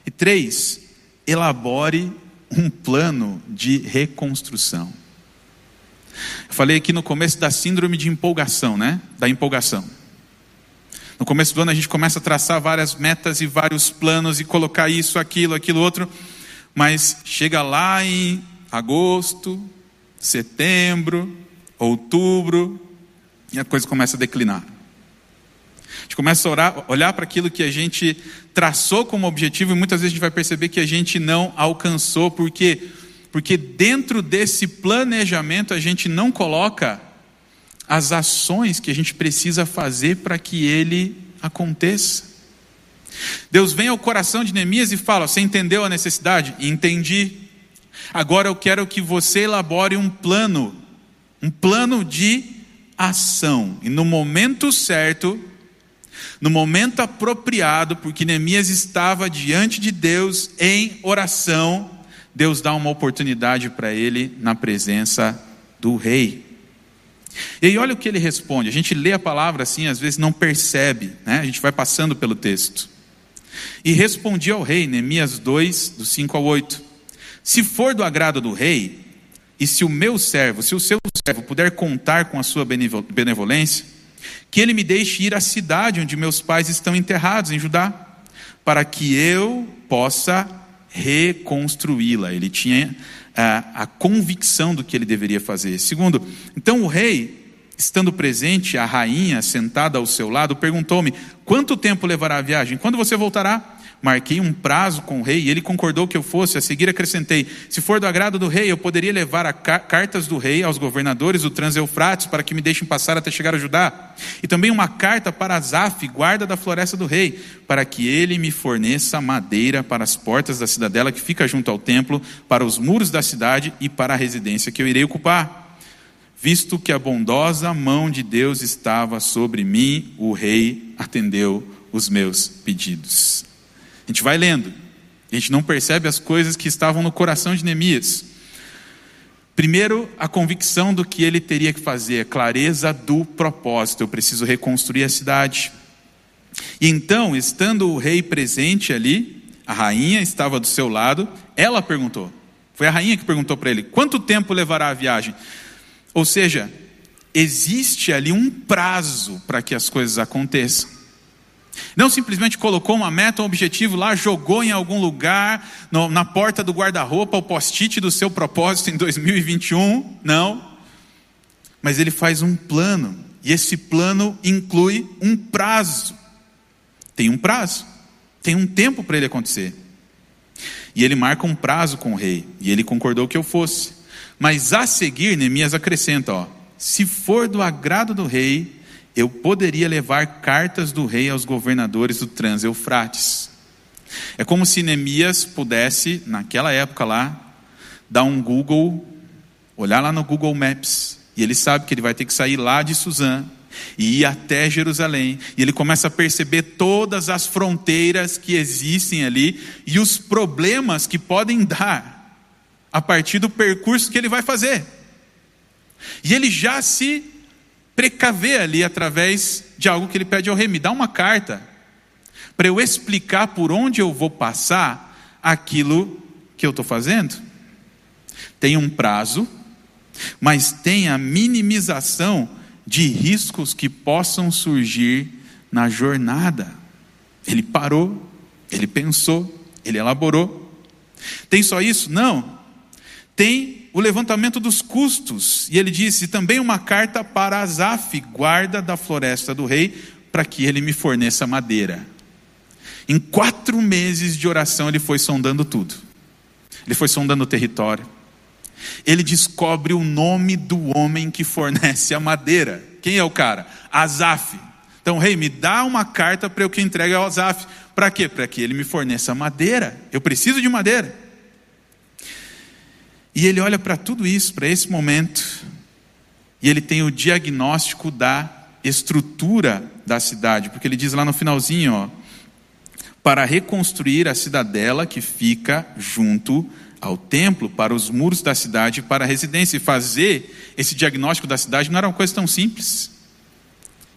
E 0.06 0.12
três, 0.12 0.82
elabore 1.26 2.12
um 2.52 2.70
plano 2.70 3.42
de 3.48 3.78
reconstrução. 3.78 4.92
Eu 6.48 6.54
falei 6.54 6.78
aqui 6.78 6.94
no 6.94 7.04
começo 7.04 7.40
da 7.40 7.52
síndrome 7.52 7.98
de 7.98 8.10
empolgação, 8.10 8.78
né? 8.78 9.02
Da 9.18 9.28
empolgação. 9.28 9.84
No 11.18 11.26
começo 11.26 11.56
do 11.56 11.62
ano 11.62 11.72
a 11.72 11.74
gente 11.74 11.88
começa 11.88 12.20
a 12.20 12.22
traçar 12.22 12.60
várias 12.60 12.96
metas 12.96 13.40
e 13.40 13.48
vários 13.48 13.90
planos 13.90 14.40
e 14.40 14.44
colocar 14.44 14.90
isso, 14.90 15.18
aquilo, 15.18 15.54
aquilo 15.54 15.80
outro, 15.80 16.10
mas 16.74 17.18
chega 17.24 17.62
lá 17.62 18.04
em 18.04 18.44
agosto, 18.70 19.64
setembro, 20.20 21.34
outubro 21.80 22.80
e 23.54 23.60
a 23.60 23.64
coisa 23.64 23.88
começa 23.88 24.18
a 24.18 24.20
declinar. 24.20 24.62
A 25.98 26.02
gente 26.02 26.16
começa 26.18 26.48
a 26.48 26.52
orar, 26.52 26.86
olhar 26.90 27.14
para 27.14 27.24
aquilo 27.24 27.50
que 27.50 27.64
a 27.64 27.72
gente 27.72 28.18
traçou 28.54 29.06
como 29.06 29.26
objetivo 29.26 29.72
e 29.72 29.76
muitas 29.76 30.02
vezes 30.02 30.12
a 30.12 30.16
gente 30.16 30.22
vai 30.22 30.32
perceber 30.32 30.68
que 30.68 30.80
a 30.82 30.86
gente 30.86 31.18
não 31.18 31.54
alcançou, 31.56 32.30
porque 32.30 32.90
porque 33.36 33.58
dentro 33.58 34.22
desse 34.22 34.66
planejamento 34.66 35.74
a 35.74 35.80
gente 35.82 36.08
não 36.08 36.32
coloca 36.32 37.02
as 37.86 38.14
ações 38.14 38.80
que 38.80 38.90
a 38.90 38.96
gente 38.96 39.14
precisa 39.14 39.66
fazer 39.66 40.20
para 40.20 40.40
que 40.40 40.66
ele 40.66 41.18
aconteça. 41.42 42.24
Deus 43.52 43.74
vem 43.74 43.90
ao 43.90 43.98
coração 43.98 44.42
de 44.42 44.54
Neemias 44.54 44.94
e 44.94 44.96
fala: 44.96 45.28
Você 45.28 45.42
entendeu 45.42 45.84
a 45.84 45.90
necessidade? 45.90 46.56
Entendi. 46.62 47.34
Agora 48.14 48.48
eu 48.48 48.56
quero 48.56 48.88
que 48.88 49.02
você 49.02 49.42
elabore 49.42 49.98
um 49.98 50.10
plano, 50.10 50.74
um 51.42 51.52
plano 51.52 52.06
de 52.06 52.42
ação. 52.98 53.78
E 53.82 53.90
no 53.90 54.06
momento 54.06 54.72
certo, 54.72 55.38
no 56.40 56.50
momento 56.50 57.02
apropriado, 57.02 57.98
porque 57.98 58.24
Neemias 58.24 58.70
estava 58.70 59.30
diante 59.30 59.82
de 59.82 59.92
Deus 59.92 60.52
em 60.58 61.02
oração, 61.04 61.95
Deus 62.36 62.60
dá 62.60 62.74
uma 62.74 62.90
oportunidade 62.90 63.70
para 63.70 63.94
ele 63.94 64.36
na 64.42 64.54
presença 64.54 65.42
do 65.80 65.96
rei. 65.96 66.46
E 67.62 67.68
aí 67.68 67.78
olha 67.78 67.94
o 67.94 67.98
que 67.98 68.10
ele 68.10 68.20
responde. 68.20 68.68
A 68.68 68.72
gente 68.74 68.94
lê 68.94 69.14
a 69.14 69.20
palavra 69.20 69.64
assim, 69.64 69.88
às 69.88 70.00
vezes 70.00 70.18
não 70.18 70.34
percebe, 70.34 71.14
né? 71.26 71.40
A 71.40 71.46
gente 71.46 71.62
vai 71.62 71.72
passando 71.72 72.16
pelo 72.16 72.36
texto. 72.36 72.90
E 73.84 73.94
respondi 73.94 74.52
ao 74.52 74.62
rei, 74.62 74.86
Neemias 74.86 75.40
2, 75.40 75.90
do 75.98 76.06
5 76.06 76.36
ao 76.36 76.44
8: 76.44 76.82
Se 77.42 77.64
for 77.64 77.96
do 77.96 78.04
agrado 78.04 78.42
do 78.42 78.52
rei, 78.52 79.00
e 79.58 79.66
se 79.66 79.86
o 79.86 79.90
meu 79.90 80.18
servo, 80.18 80.62
se 80.62 80.76
o 80.76 80.80
seu 80.80 81.00
servo 81.26 81.42
puder 81.42 81.72
contar 81.72 82.26
com 82.26 82.38
a 82.38 82.44
sua 82.44 82.66
benevolência, 82.66 83.86
que 84.52 84.60
ele 84.60 84.74
me 84.74 84.84
deixe 84.84 85.24
ir 85.24 85.34
à 85.34 85.40
cidade 85.40 86.02
onde 86.02 86.18
meus 86.18 86.42
pais 86.42 86.68
estão 86.68 86.96
enterrados 86.96 87.52
em 87.52 87.60
Judá, 87.60 87.94
para 88.66 88.84
que 88.84 89.16
eu 89.16 89.68
possa 89.88 90.65
reconstruí-la. 90.96 92.34
Ele 92.34 92.50
tinha 92.50 92.96
a, 93.36 93.84
a 93.84 93.86
convicção 93.86 94.74
do 94.74 94.84
que 94.84 94.96
ele 94.96 95.06
deveria 95.06 95.40
fazer. 95.40 95.78
Segundo, 95.78 96.26
então 96.56 96.82
o 96.82 96.88
rei, 96.88 97.54
estando 97.78 98.14
presente, 98.14 98.78
a 98.78 98.86
rainha 98.86 99.42
sentada 99.42 99.98
ao 99.98 100.06
seu 100.06 100.30
lado, 100.30 100.56
perguntou-me: 100.56 101.14
Quanto 101.44 101.76
tempo 101.76 102.08
levará 102.08 102.38
a 102.38 102.42
viagem? 102.42 102.78
Quando 102.78 102.98
você 102.98 103.18
voltará? 103.18 103.75
Marquei 104.02 104.40
um 104.40 104.54
prazo 104.54 105.02
com 105.02 105.20
o 105.20 105.24
rei 105.24 105.40
e 105.40 105.50
ele 105.50 105.62
concordou 105.62 106.08
que 106.08 106.16
eu 106.16 106.22
fosse. 106.22 106.58
A 106.58 106.62
seguir 106.62 106.90
acrescentei: 106.90 107.48
Se 107.70 107.82
for 107.82 108.00
do 108.00 108.06
agrado 108.06 108.38
do 108.38 108.48
rei, 108.48 108.72
eu 108.72 108.78
poderia 108.78 109.12
levar 109.12 109.46
a 109.46 109.54
cartas 109.54 110.28
do 110.28 110.38
rei 110.38 110.64
aos 110.64 110.78
governadores 110.78 111.42
do 111.42 111.50
Transeufrates 111.50 112.28
para 112.28 112.44
que 112.44 112.54
me 112.54 112.62
deixem 112.62 112.88
passar 112.88 113.18
até 113.18 113.32
chegar 113.32 113.56
a 113.56 113.58
Judá. 113.58 114.14
E 114.44 114.48
também 114.48 114.72
uma 114.72 114.88
carta 114.88 115.32
para 115.32 115.56
Azaf, 115.56 116.08
guarda 116.08 116.46
da 116.46 116.56
floresta 116.56 116.96
do 116.96 117.06
rei, 117.06 117.40
para 117.68 117.84
que 117.84 118.08
ele 118.08 118.38
me 118.38 118.52
forneça 118.52 119.20
madeira 119.20 119.84
para 119.84 120.04
as 120.04 120.16
portas 120.16 120.60
da 120.60 120.68
cidadela 120.68 121.12
que 121.12 121.20
fica 121.20 121.48
junto 121.48 121.72
ao 121.72 121.80
templo, 121.80 122.22
para 122.48 122.64
os 122.64 122.78
muros 122.78 123.10
da 123.10 123.22
cidade 123.22 123.74
e 123.80 123.90
para 123.90 124.14
a 124.14 124.18
residência 124.18 124.72
que 124.72 124.82
eu 124.82 124.88
irei 124.88 125.04
ocupar. 125.04 125.78
Visto 126.40 126.78
que 126.78 126.92
a 126.92 127.00
bondosa 127.00 127.74
mão 127.74 128.10
de 128.10 128.22
Deus 128.22 128.62
estava 128.62 129.20
sobre 129.20 129.64
mim, 129.64 130.14
o 130.18 130.32
rei 130.32 130.94
atendeu 130.98 131.68
os 131.92 132.10
meus 132.10 132.48
pedidos. 132.48 133.55
A 134.06 134.12
gente 134.12 134.24
vai 134.24 134.38
lendo, 134.38 134.72
a 135.32 135.36
gente 135.36 135.52
não 135.52 135.64
percebe 135.64 136.08
as 136.08 136.20
coisas 136.20 136.56
que 136.56 136.68
estavam 136.68 137.02
no 137.02 137.12
coração 137.12 137.56
de 137.56 137.66
Neemias. 137.66 138.26
Primeiro, 139.56 140.10
a 140.20 140.28
convicção 140.28 140.94
do 140.94 141.06
que 141.06 141.24
ele 141.24 141.40
teria 141.40 141.72
que 141.72 141.80
fazer, 141.80 142.22
a 142.22 142.26
clareza 142.26 142.92
do 142.92 143.24
propósito. 143.24 144.02
Eu 144.04 144.08
preciso 144.08 144.44
reconstruir 144.46 145.04
a 145.04 145.10
cidade. 145.10 145.72
E 146.80 146.88
então, 146.88 147.36
estando 147.36 147.90
o 147.90 147.98
rei 147.98 148.22
presente 148.22 148.92
ali, 148.92 149.44
a 149.66 149.74
rainha 149.74 150.22
estava 150.22 150.60
do 150.60 150.68
seu 150.68 150.90
lado, 150.90 151.28
ela 151.56 151.82
perguntou. 151.82 152.32
Foi 152.74 152.88
a 152.88 152.92
rainha 152.92 153.16
que 153.16 153.24
perguntou 153.24 153.56
para 153.56 153.72
ele: 153.72 153.84
quanto 153.84 154.20
tempo 154.20 154.54
levará 154.54 154.90
a 154.90 154.94
viagem? 154.94 155.34
Ou 156.14 156.26
seja, 156.26 156.70
existe 157.34 158.14
ali 158.14 158.32
um 158.32 158.50
prazo 158.50 159.42
para 159.48 159.62
que 159.62 159.74
as 159.74 159.90
coisas 159.90 160.18
aconteçam. 160.18 160.95
Não 161.96 162.10
simplesmente 162.10 162.58
colocou 162.58 162.96
uma 162.96 163.12
meta, 163.12 163.42
um 163.42 163.46
objetivo 163.46 163.96
lá, 163.96 164.16
jogou 164.16 164.64
em 164.64 164.72
algum 164.72 165.00
lugar, 165.00 165.68
no, 165.92 166.10
na 166.10 166.26
porta 166.26 166.64
do 166.64 166.72
guarda-roupa, 166.72 167.38
o 167.38 167.42
post-it 167.42 168.00
do 168.00 168.12
seu 168.12 168.30
propósito 168.30 168.90
em 168.90 168.98
2021. 168.98 170.18
Não. 170.24 170.76
Mas 171.82 172.00
ele 172.00 172.12
faz 172.12 172.42
um 172.42 172.56
plano. 172.56 173.18
E 173.44 173.52
esse 173.52 173.78
plano 173.78 174.38
inclui 174.44 175.08
um 175.22 175.38
prazo. 175.38 176.16
Tem 177.16 177.30
um 177.30 177.38
prazo. 177.38 177.86
Tem 178.42 178.56
um 178.56 178.66
tempo 178.66 179.04
para 179.04 179.18
ele 179.18 179.28
acontecer. 179.28 179.74
E 180.96 181.04
ele 181.04 181.16
marca 181.16 181.46
um 181.46 181.56
prazo 181.56 181.98
com 181.98 182.14
o 182.14 182.16
rei. 182.16 182.48
E 182.60 182.72
ele 182.72 182.84
concordou 182.84 183.28
que 183.28 183.38
eu 183.38 183.44
fosse. 183.44 183.94
Mas 184.40 184.74
a 184.74 184.88
seguir, 184.88 185.38
Neemias 185.38 185.74
acrescenta: 185.74 186.34
ó, 186.34 186.48
se 186.78 187.06
for 187.06 187.48
do 187.48 187.62
agrado 187.62 188.14
do 188.14 188.26
rei, 188.26 188.75
eu 189.16 189.30
poderia 189.30 189.88
levar 189.88 190.42
cartas 190.42 190.92
do 190.92 191.06
rei 191.06 191.30
aos 191.30 191.46
governadores 191.46 192.20
do 192.20 192.28
Trans-Eufrates. 192.28 193.50
É 194.38 194.44
como 194.44 194.66
se 194.66 194.84
Neemias 194.84 195.46
pudesse, 195.46 196.22
naquela 196.26 196.72
época 196.72 197.06
lá, 197.06 197.54
dar 198.10 198.24
um 198.24 198.42
Google, 198.42 199.06
olhar 199.78 200.02
lá 200.02 200.12
no 200.12 200.24
Google 200.24 200.54
Maps, 200.54 201.20
e 201.36 201.44
ele 201.44 201.56
sabe 201.56 201.86
que 201.86 201.94
ele 201.94 202.02
vai 202.02 202.14
ter 202.14 202.26
que 202.26 202.34
sair 202.34 202.58
lá 202.58 202.84
de 202.84 202.94
Suzã 202.94 203.44
e 203.98 204.20
ir 204.20 204.26
até 204.26 204.70
Jerusalém, 204.70 205.40
e 205.58 205.62
ele 205.62 205.74
começa 205.74 206.08
a 206.08 206.12
perceber 206.12 206.62
todas 206.62 207.30
as 207.30 207.46
fronteiras 207.46 208.38
que 208.38 208.56
existem 208.56 209.26
ali 209.26 209.62
e 209.86 210.00
os 210.00 210.18
problemas 210.18 211.08
que 211.08 211.20
podem 211.20 211.64
dar 211.64 212.16
a 212.92 213.02
partir 213.02 213.40
do 213.40 213.50
percurso 213.50 214.10
que 214.10 214.18
ele 214.18 214.30
vai 214.30 214.42
fazer. 214.42 214.86
E 216.24 216.34
ele 216.34 216.50
já 216.50 216.82
se 216.82 217.35
precaver 217.96 218.62
ali 218.62 218.84
através 218.84 219.64
de 219.78 219.88
algo 219.88 220.08
que 220.08 220.18
ele 220.18 220.26
pede 220.26 220.50
ao 220.50 220.56
rei: 220.56 220.68
me 220.68 220.80
dá 220.80 220.92
uma 220.92 221.08
carta 221.08 221.62
para 222.58 222.68
eu 222.68 222.80
explicar 222.80 223.48
por 223.48 223.72
onde 223.72 224.02
eu 224.02 224.14
vou 224.14 224.30
passar 224.30 225.38
aquilo 225.42 226.22
que 226.58 226.66
eu 226.66 226.70
estou 226.70 226.86
fazendo. 226.86 227.36
Tem 228.60 228.78
um 228.78 228.90
prazo, 228.90 229.48
mas 230.40 230.72
tem 230.72 231.08
a 231.08 231.18
minimização 231.18 232.50
de 232.86 233.08
riscos 233.08 233.74
que 233.74 233.90
possam 233.90 234.52
surgir 234.52 235.30
na 235.72 235.90
jornada. 235.90 236.74
Ele 237.46 237.62
parou, 237.62 238.26
ele 238.72 238.88
pensou, 238.88 239.68
ele 239.84 239.98
elaborou. 239.98 240.62
Tem 241.50 241.62
só 241.62 241.82
isso? 241.82 242.12
Não. 242.12 242.60
Tem 243.36 243.85
o 243.96 244.02
levantamento 244.02 244.60
dos 244.60 244.82
custos. 244.82 245.70
E 245.72 245.80
ele 245.80 245.90
disse 245.90 246.28
também 246.28 246.60
uma 246.60 246.78
carta 246.78 247.24
para 247.24 247.62
Azaf, 247.62 248.20
guarda 248.20 248.82
da 248.82 248.98
floresta 248.98 249.56
do 249.56 249.66
rei, 249.66 249.96
para 250.34 250.44
que 250.44 250.66
ele 250.66 250.82
me 250.82 250.92
forneça 250.92 251.48
madeira. 251.48 252.06
Em 253.08 253.18
quatro 253.18 253.82
meses 253.82 254.36
de 254.36 254.50
oração, 254.50 254.90
ele 254.90 255.00
foi 255.00 255.18
sondando 255.18 255.64
tudo. 255.64 255.96
Ele 256.86 256.94
foi 256.94 257.08
sondando 257.08 257.46
o 257.46 257.48
território. 257.48 258.06
Ele 259.06 259.24
descobre 259.24 259.94
o 259.94 260.04
nome 260.04 260.58
do 260.58 260.98
homem 260.98 261.32
que 261.32 261.46
fornece 261.46 262.14
a 262.14 262.20
madeira. 262.20 262.84
Quem 263.02 263.18
é 263.18 263.24
o 263.24 263.30
cara? 263.30 263.66
Azaf. 263.90 264.60
Então, 265.02 265.18
rei, 265.20 265.38
me 265.38 265.48
dá 265.48 265.86
uma 265.86 266.04
carta 266.04 266.50
para 266.50 266.66
eu 266.66 266.70
que 266.70 266.82
entregue 266.82 267.14
ao 267.14 267.26
Azaf. 267.26 267.66
Para 267.96 268.12
quê? 268.12 268.28
Para 268.28 268.46
que 268.46 268.62
ele 268.62 268.74
me 268.74 268.84
forneça 268.84 269.34
madeira. 269.34 269.98
Eu 270.12 270.20
preciso 270.20 270.62
de 270.62 270.68
madeira. 270.68 271.25
E 273.36 273.46
ele 273.46 273.60
olha 273.60 273.78
para 273.78 273.98
tudo 273.98 274.26
isso, 274.26 274.54
para 274.54 274.68
esse 274.68 274.90
momento, 274.90 275.66
e 276.62 276.70
ele 276.70 276.80
tem 276.80 277.04
o 277.04 277.12
diagnóstico 277.12 278.10
da 278.10 278.50
estrutura 278.82 279.92
da 280.06 280.20
cidade, 280.20 280.70
porque 280.70 280.88
ele 280.88 280.96
diz 280.96 281.12
lá 281.12 281.26
no 281.26 281.34
finalzinho, 281.34 281.94
ó, 281.94 282.10
para 283.22 283.44
reconstruir 283.44 284.28
a 284.28 284.36
cidadela 284.36 285.06
que 285.06 285.20
fica 285.20 285.86
junto 285.98 286.66
ao 287.02 287.18
templo, 287.18 287.70
para 287.70 287.94
os 287.94 288.10
muros 288.10 288.42
da 288.42 288.56
cidade, 288.56 289.02
para 289.02 289.26
a 289.26 289.28
residência. 289.28 289.78
E 289.78 289.80
fazer 289.80 290.74
esse 290.78 290.96
diagnóstico 290.96 291.48
da 291.48 291.58
cidade 291.58 291.90
não 291.92 291.98
era 291.98 292.08
uma 292.08 292.14
coisa 292.14 292.34
tão 292.34 292.48
simples. 292.48 293.12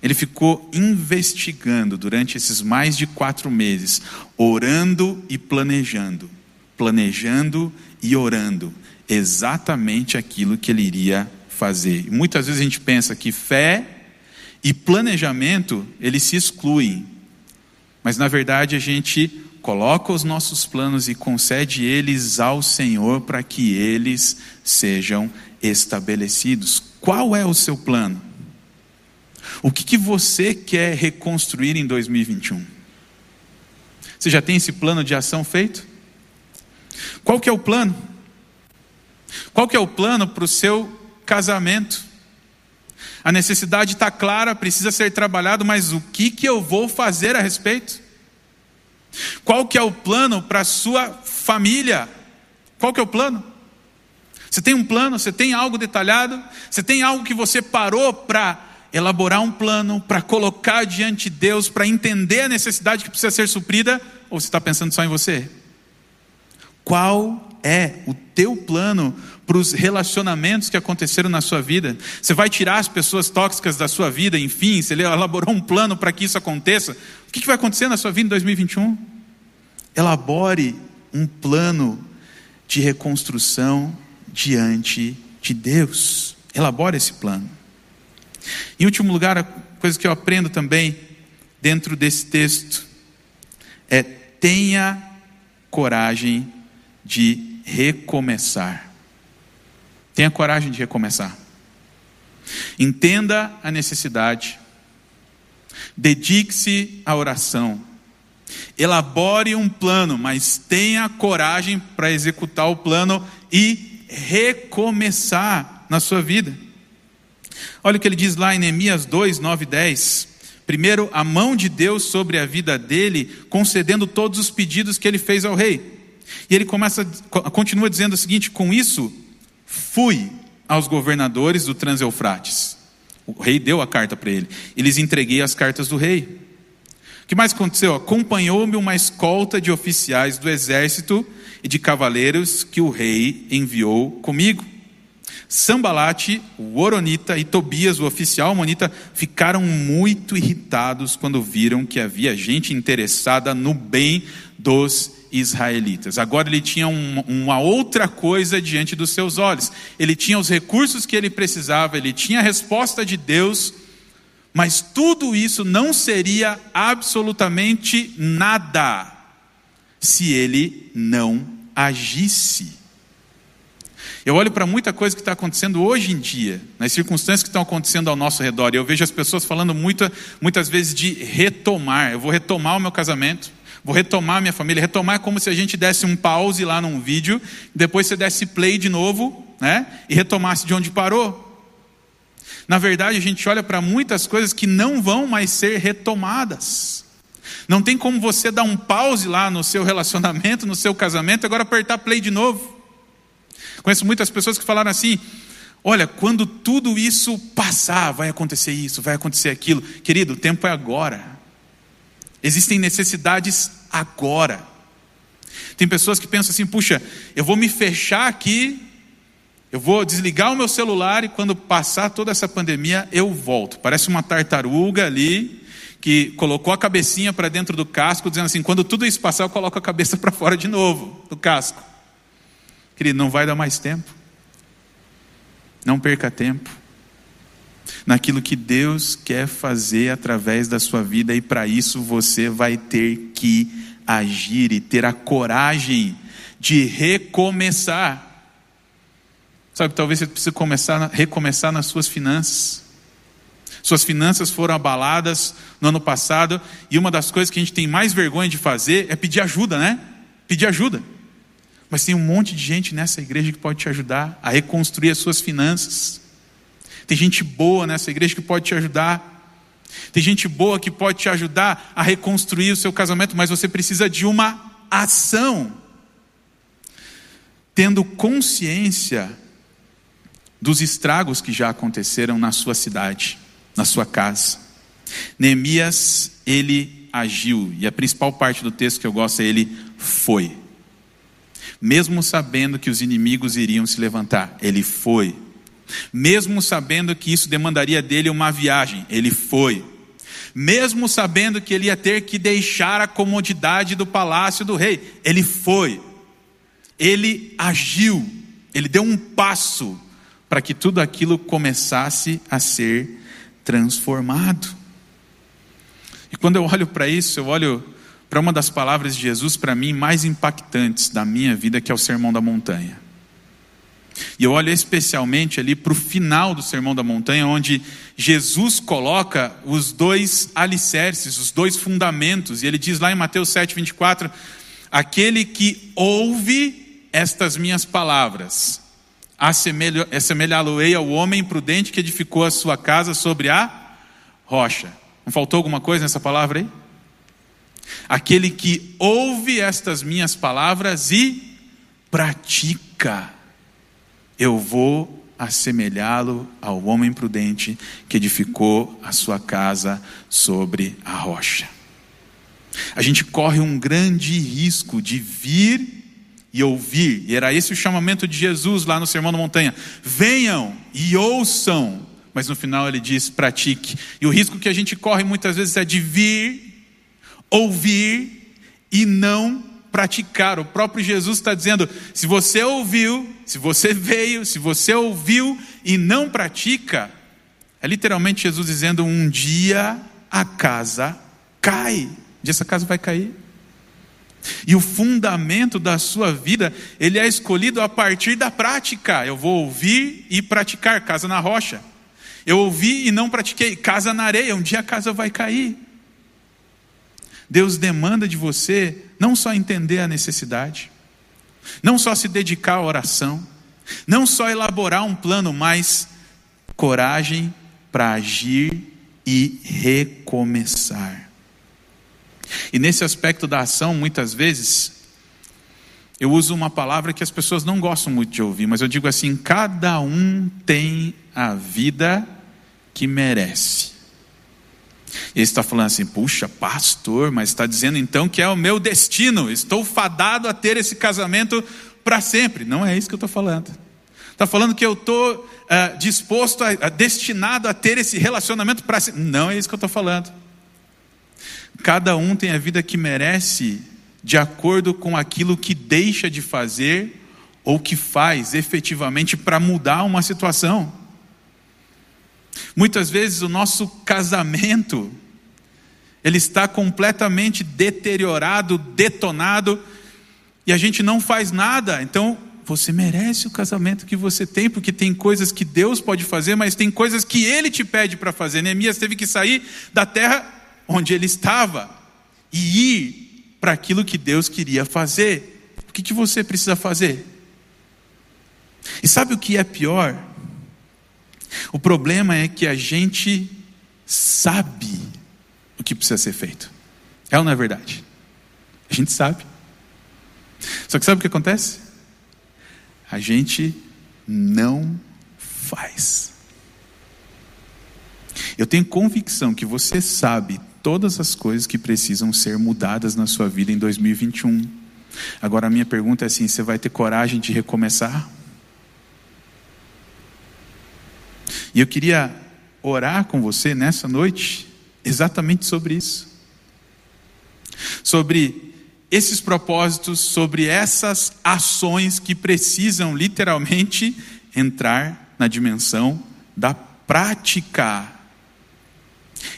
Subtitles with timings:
[0.03, 4.01] Ele ficou investigando durante esses mais de quatro meses,
[4.37, 6.31] orando e planejando,
[6.77, 8.73] planejando e orando,
[9.09, 12.07] exatamente aquilo que ele iria fazer.
[12.07, 13.85] E muitas vezes a gente pensa que fé
[14.63, 17.07] e planejamento eles se excluem,
[18.03, 19.29] mas na verdade a gente
[19.63, 25.31] coloca os nossos planos e concede eles ao Senhor para que eles sejam
[25.63, 26.83] estabelecidos.
[27.01, 28.21] Qual é o seu plano?
[29.63, 32.65] O que, que você quer reconstruir em 2021?
[34.19, 35.87] Você já tem esse plano de ação feito?
[37.25, 37.95] Qual que é o plano?
[39.53, 42.03] Qual que é o plano para o seu casamento?
[43.23, 47.43] A necessidade está clara, precisa ser trabalhado, mas o que, que eu vou fazer a
[47.43, 48.01] respeito?
[49.45, 52.09] Qual que é o plano para a sua família?
[52.79, 53.43] Qual que é o plano?
[54.51, 58.67] Você tem um plano, você tem algo detalhado, você tem algo que você parou para
[58.93, 63.47] elaborar um plano, para colocar diante de Deus, para entender a necessidade que precisa ser
[63.47, 64.01] suprida,
[64.31, 65.51] ou você está pensando só em você?
[66.83, 69.15] Qual é o teu plano
[69.47, 71.97] para os relacionamentos que aconteceram na sua vida?
[72.21, 76.13] Você vai tirar as pessoas tóxicas da sua vida, enfim, você elaborou um plano para
[76.13, 76.97] que isso aconteça?
[77.29, 78.97] O que vai acontecer na sua vida em 2021?
[79.97, 80.77] Elabore
[81.13, 81.99] um plano
[82.67, 83.97] de reconstrução
[84.33, 86.37] diante de Deus.
[86.55, 87.49] Elabore esse plano.
[88.79, 90.97] Em último lugar, a coisa que eu aprendo também
[91.61, 92.87] dentro desse texto
[93.91, 95.03] é tenha
[95.71, 96.53] coragem
[97.05, 98.91] de recomeçar.
[100.15, 101.37] Tenha coragem de recomeçar.
[102.79, 104.59] Entenda a necessidade.
[105.97, 107.81] Dedique-se à oração.
[108.79, 116.57] Elabore um plano, mas tenha coragem para executar o plano e recomeçar na sua vida.
[117.85, 120.29] Olha o que ele diz lá em Neemias 2, 9 e 10.
[120.67, 125.19] Primeiro, a mão de Deus sobre a vida dele, concedendo todos os pedidos que ele
[125.19, 125.98] fez ao rei.
[126.49, 127.05] E ele começa,
[127.53, 129.13] continua dizendo o seguinte: com isso,
[129.67, 130.31] fui
[130.69, 132.77] aos governadores do Transeufrates.
[133.27, 134.49] O rei deu a carta para ele.
[134.77, 136.39] E lhes entreguei as cartas do rei.
[137.25, 137.95] O que mais aconteceu?
[137.95, 141.27] Acompanhou-me uma escolta de oficiais do exército
[141.63, 144.65] e de cavaleiros que o rei enviou comigo.
[145.47, 152.37] Sambalate, o Oronita e Tobias, o oficial Monita, ficaram muito irritados quando viram que havia
[152.37, 154.25] gente interessada no bem
[154.59, 156.19] dos israelitas.
[156.19, 159.71] Agora ele tinha um, uma outra coisa diante dos seus olhos.
[159.99, 163.73] Ele tinha os recursos que ele precisava, ele tinha a resposta de Deus,
[164.53, 169.13] mas tudo isso não seria absolutamente nada
[170.01, 172.79] se ele não agisse.
[174.25, 177.63] Eu olho para muita coisa que está acontecendo hoje em dia, nas circunstâncias que estão
[177.63, 182.13] acontecendo ao nosso redor, e eu vejo as pessoas falando muita, muitas vezes de retomar.
[182.13, 183.51] Eu vou retomar o meu casamento,
[183.89, 184.83] vou retomar minha família.
[184.83, 187.41] Retomar é como se a gente desse um pause lá num vídeo,
[187.75, 189.87] depois você desse play de novo, né?
[190.11, 191.67] E retomasse de onde parou.
[192.69, 197.03] Na verdade, a gente olha para muitas coisas que não vão mais ser retomadas.
[197.67, 201.63] Não tem como você dar um pause lá no seu relacionamento, no seu casamento, agora
[201.63, 202.79] apertar play de novo.
[203.83, 205.19] Conheço muitas pessoas que falaram assim:
[205.83, 209.81] olha, quando tudo isso passar, vai acontecer isso, vai acontecer aquilo.
[209.81, 211.38] Querido, o tempo é agora.
[212.43, 214.63] Existem necessidades agora.
[215.77, 217.03] Tem pessoas que pensam assim: puxa,
[217.35, 218.87] eu vou me fechar aqui,
[219.73, 223.79] eu vou desligar o meu celular e quando passar toda essa pandemia eu volto.
[223.81, 225.67] Parece uma tartaruga ali
[226.01, 229.51] que colocou a cabecinha para dentro do casco, dizendo assim: quando tudo isso passar, eu
[229.51, 231.83] coloco a cabeça para fora de novo do casco.
[232.95, 234.15] Querido, não vai dar mais tempo.
[235.85, 236.78] Não perca tempo
[238.09, 243.33] naquilo que Deus quer fazer através da sua vida, e para isso você vai ter
[243.35, 243.71] que
[244.07, 246.17] agir e ter a coragem
[246.59, 248.47] de recomeçar.
[249.75, 252.83] Sabe, talvez você precise começar, recomeçar nas suas finanças.
[253.83, 256.59] Suas finanças foram abaladas no ano passado,
[256.91, 259.79] e uma das coisas que a gente tem mais vergonha de fazer é pedir ajuda,
[259.79, 260.01] né?
[260.47, 261.03] Pedir ajuda.
[261.91, 265.19] Mas tem um monte de gente nessa igreja que pode te ajudar a reconstruir as
[265.19, 266.27] suas finanças.
[267.09, 269.35] Tem gente boa nessa igreja que pode te ajudar.
[270.13, 274.11] Tem gente boa que pode te ajudar a reconstruir o seu casamento, mas você precisa
[274.11, 275.73] de uma ação.
[277.75, 279.31] Tendo consciência
[280.61, 283.39] dos estragos que já aconteceram na sua cidade,
[283.75, 284.59] na sua casa.
[285.39, 290.55] Neemias, ele agiu, e a principal parte do texto que eu gosto é ele foi.
[291.81, 295.35] Mesmo sabendo que os inimigos iriam se levantar, ele foi
[296.13, 299.85] mesmo sabendo que isso demandaria dele uma viagem, ele foi.
[300.55, 305.43] Mesmo sabendo que ele ia ter que deixar a comodidade do palácio do rei, ele
[305.43, 306.01] foi.
[306.99, 308.29] Ele agiu,
[308.75, 309.99] ele deu um passo
[310.49, 313.21] para que tudo aquilo começasse a ser
[313.65, 314.69] transformado.
[316.33, 317.85] E quando eu olho para isso, eu olho
[318.29, 321.95] para uma das palavras de Jesus para mim mais impactantes da minha vida, que é
[321.95, 323.08] o Sermão da Montanha.
[324.39, 327.83] E eu olho especialmente ali para o final do Sermão da Montanha, onde
[328.17, 332.63] Jesus coloca os dois alicerces, os dois fundamentos.
[332.63, 334.31] E ele diz lá em Mateus 7, 24:
[334.91, 338.81] Aquele que ouve estas minhas palavras,
[340.11, 343.97] assemelhá-lo-ei ao homem prudente que edificou a sua casa sobre a
[344.45, 344.93] rocha.
[345.25, 346.69] Não faltou alguma coisa nessa palavra aí?
[348.09, 351.57] Aquele que ouve estas minhas palavras e
[352.11, 353.31] pratica,
[354.39, 357.79] eu vou assemelhá-lo ao homem prudente
[358.09, 361.69] que edificou a sua casa sobre a rocha.
[362.95, 365.97] A gente corre um grande risco de vir
[366.53, 370.75] e ouvir, e era esse o chamamento de Jesus lá no Sermão da Montanha: venham
[370.95, 373.97] e ouçam, mas no final ele diz: pratique.
[374.21, 376.87] E o risco que a gente corre muitas vezes é de vir,
[377.51, 378.55] ouvir
[378.91, 379.68] e não
[379.99, 380.61] praticar.
[380.61, 385.99] O próprio Jesus está dizendo: se você ouviu, se você veio, se você ouviu e
[385.99, 387.11] não pratica,
[387.83, 391.19] é literalmente Jesus dizendo: um dia a casa
[391.61, 392.03] cai.
[392.05, 393.35] Um dia essa casa vai cair.
[394.65, 399.27] E o fundamento da sua vida, ele é escolhido a partir da prática.
[399.27, 401.81] Eu vou ouvir e praticar, casa na rocha.
[402.47, 404.55] Eu ouvi e não pratiquei, casa na areia.
[404.55, 405.77] Um dia a casa vai cair.
[407.49, 410.91] Deus demanda de você não só entender a necessidade,
[411.83, 413.47] não só se dedicar à oração,
[414.07, 416.09] não só elaborar um plano, mas
[416.77, 417.53] coragem
[417.91, 418.95] para agir
[419.27, 421.31] e recomeçar.
[422.73, 424.93] E nesse aspecto da ação, muitas vezes,
[426.21, 429.07] eu uso uma palavra que as pessoas não gostam muito de ouvir, mas eu digo
[429.07, 432.27] assim: cada um tem a vida
[432.93, 433.98] que merece.
[435.35, 438.79] E ele está falando assim: puxa, pastor, mas está dizendo então que é o meu
[438.79, 441.63] destino, estou fadado a ter esse casamento
[442.05, 442.65] para sempre.
[442.65, 443.71] Não é isso que eu estou falando.
[444.33, 449.01] Está falando que eu estou uh, disposto, a, a, destinado a ter esse relacionamento para
[449.01, 449.21] sempre.
[449.21, 450.33] Não é isso que eu estou falando.
[451.83, 453.83] Cada um tem a vida que merece
[454.23, 457.21] de acordo com aquilo que deixa de fazer
[457.65, 460.93] ou que faz efetivamente para mudar uma situação.
[462.75, 465.11] Muitas vezes o nosso casamento
[466.23, 469.81] ele está completamente deteriorado, detonado,
[470.67, 472.03] e a gente não faz nada.
[472.03, 476.55] Então, você merece o casamento que você tem, porque tem coisas que Deus pode fazer,
[476.55, 478.61] mas tem coisas que ele te pede para fazer.
[478.61, 480.47] Neemias teve que sair da terra
[480.87, 481.89] onde ele estava
[482.53, 485.73] e ir para aquilo que Deus queria fazer.
[485.89, 487.25] O que, que você precisa fazer?
[489.03, 490.17] E sabe o que é pior?
[491.73, 493.51] O problema é que a gente
[494.07, 495.01] sabe
[495.79, 496.71] o que precisa ser feito.
[497.31, 498.05] É ou não é verdade?
[498.91, 499.45] A gente sabe.
[500.89, 501.79] Só que sabe o que acontece?
[503.11, 503.75] A gente
[504.27, 504.99] não
[505.39, 506.33] faz.
[508.57, 513.49] Eu tenho convicção que você sabe todas as coisas que precisam ser mudadas na sua
[513.49, 514.67] vida em 2021.
[515.41, 518.29] Agora a minha pergunta é assim: você vai ter coragem de recomeçar?
[521.75, 522.35] E eu queria
[522.83, 524.67] orar com você nessa noite
[525.05, 526.29] exatamente sobre isso.
[528.03, 528.75] Sobre
[529.11, 534.17] esses propósitos, sobre essas ações que precisam literalmente
[534.55, 536.23] entrar na dimensão
[536.57, 538.07] da prática.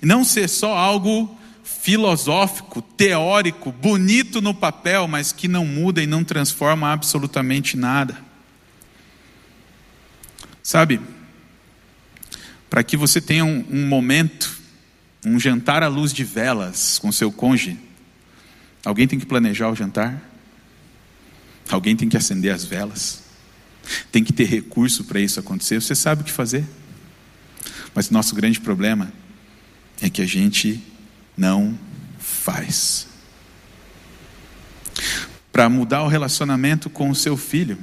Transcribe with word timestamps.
E 0.02 0.06
não 0.06 0.22
ser 0.22 0.48
só 0.48 0.76
algo 0.76 1.36
filosófico, 1.64 2.82
teórico, 2.82 3.72
bonito 3.72 4.40
no 4.40 4.54
papel, 4.54 5.08
mas 5.08 5.32
que 5.32 5.48
não 5.48 5.64
muda 5.64 6.02
e 6.02 6.06
não 6.06 6.22
transforma 6.22 6.92
absolutamente 6.92 7.76
nada. 7.76 8.18
Sabe? 10.62 11.00
Para 12.70 12.84
que 12.84 12.96
você 12.96 13.20
tenha 13.20 13.44
um, 13.44 13.66
um 13.68 13.88
momento, 13.88 14.56
um 15.26 15.38
jantar 15.40 15.82
à 15.82 15.88
luz 15.88 16.12
de 16.12 16.22
velas 16.22 17.00
com 17.00 17.10
seu 17.10 17.32
cônjuge. 17.32 17.76
Alguém 18.84 19.08
tem 19.08 19.18
que 19.18 19.26
planejar 19.26 19.68
o 19.68 19.74
jantar, 19.74 20.22
alguém 21.68 21.96
tem 21.96 22.08
que 22.08 22.16
acender 22.16 22.54
as 22.54 22.64
velas, 22.64 23.24
tem 24.12 24.22
que 24.22 24.32
ter 24.32 24.44
recurso 24.44 25.04
para 25.04 25.20
isso 25.20 25.40
acontecer. 25.40 25.82
Você 25.82 25.96
sabe 25.96 26.22
o 26.22 26.24
que 26.24 26.30
fazer, 26.30 26.64
mas 27.92 28.08
nosso 28.08 28.36
grande 28.36 28.60
problema 28.60 29.12
é 30.00 30.08
que 30.08 30.22
a 30.22 30.26
gente 30.26 30.80
não 31.36 31.76
faz. 32.20 33.08
Para 35.50 35.68
mudar 35.68 36.04
o 36.04 36.08
relacionamento 36.08 36.88
com 36.88 37.10
o 37.10 37.14
seu 37.14 37.36
filho, 37.36 37.76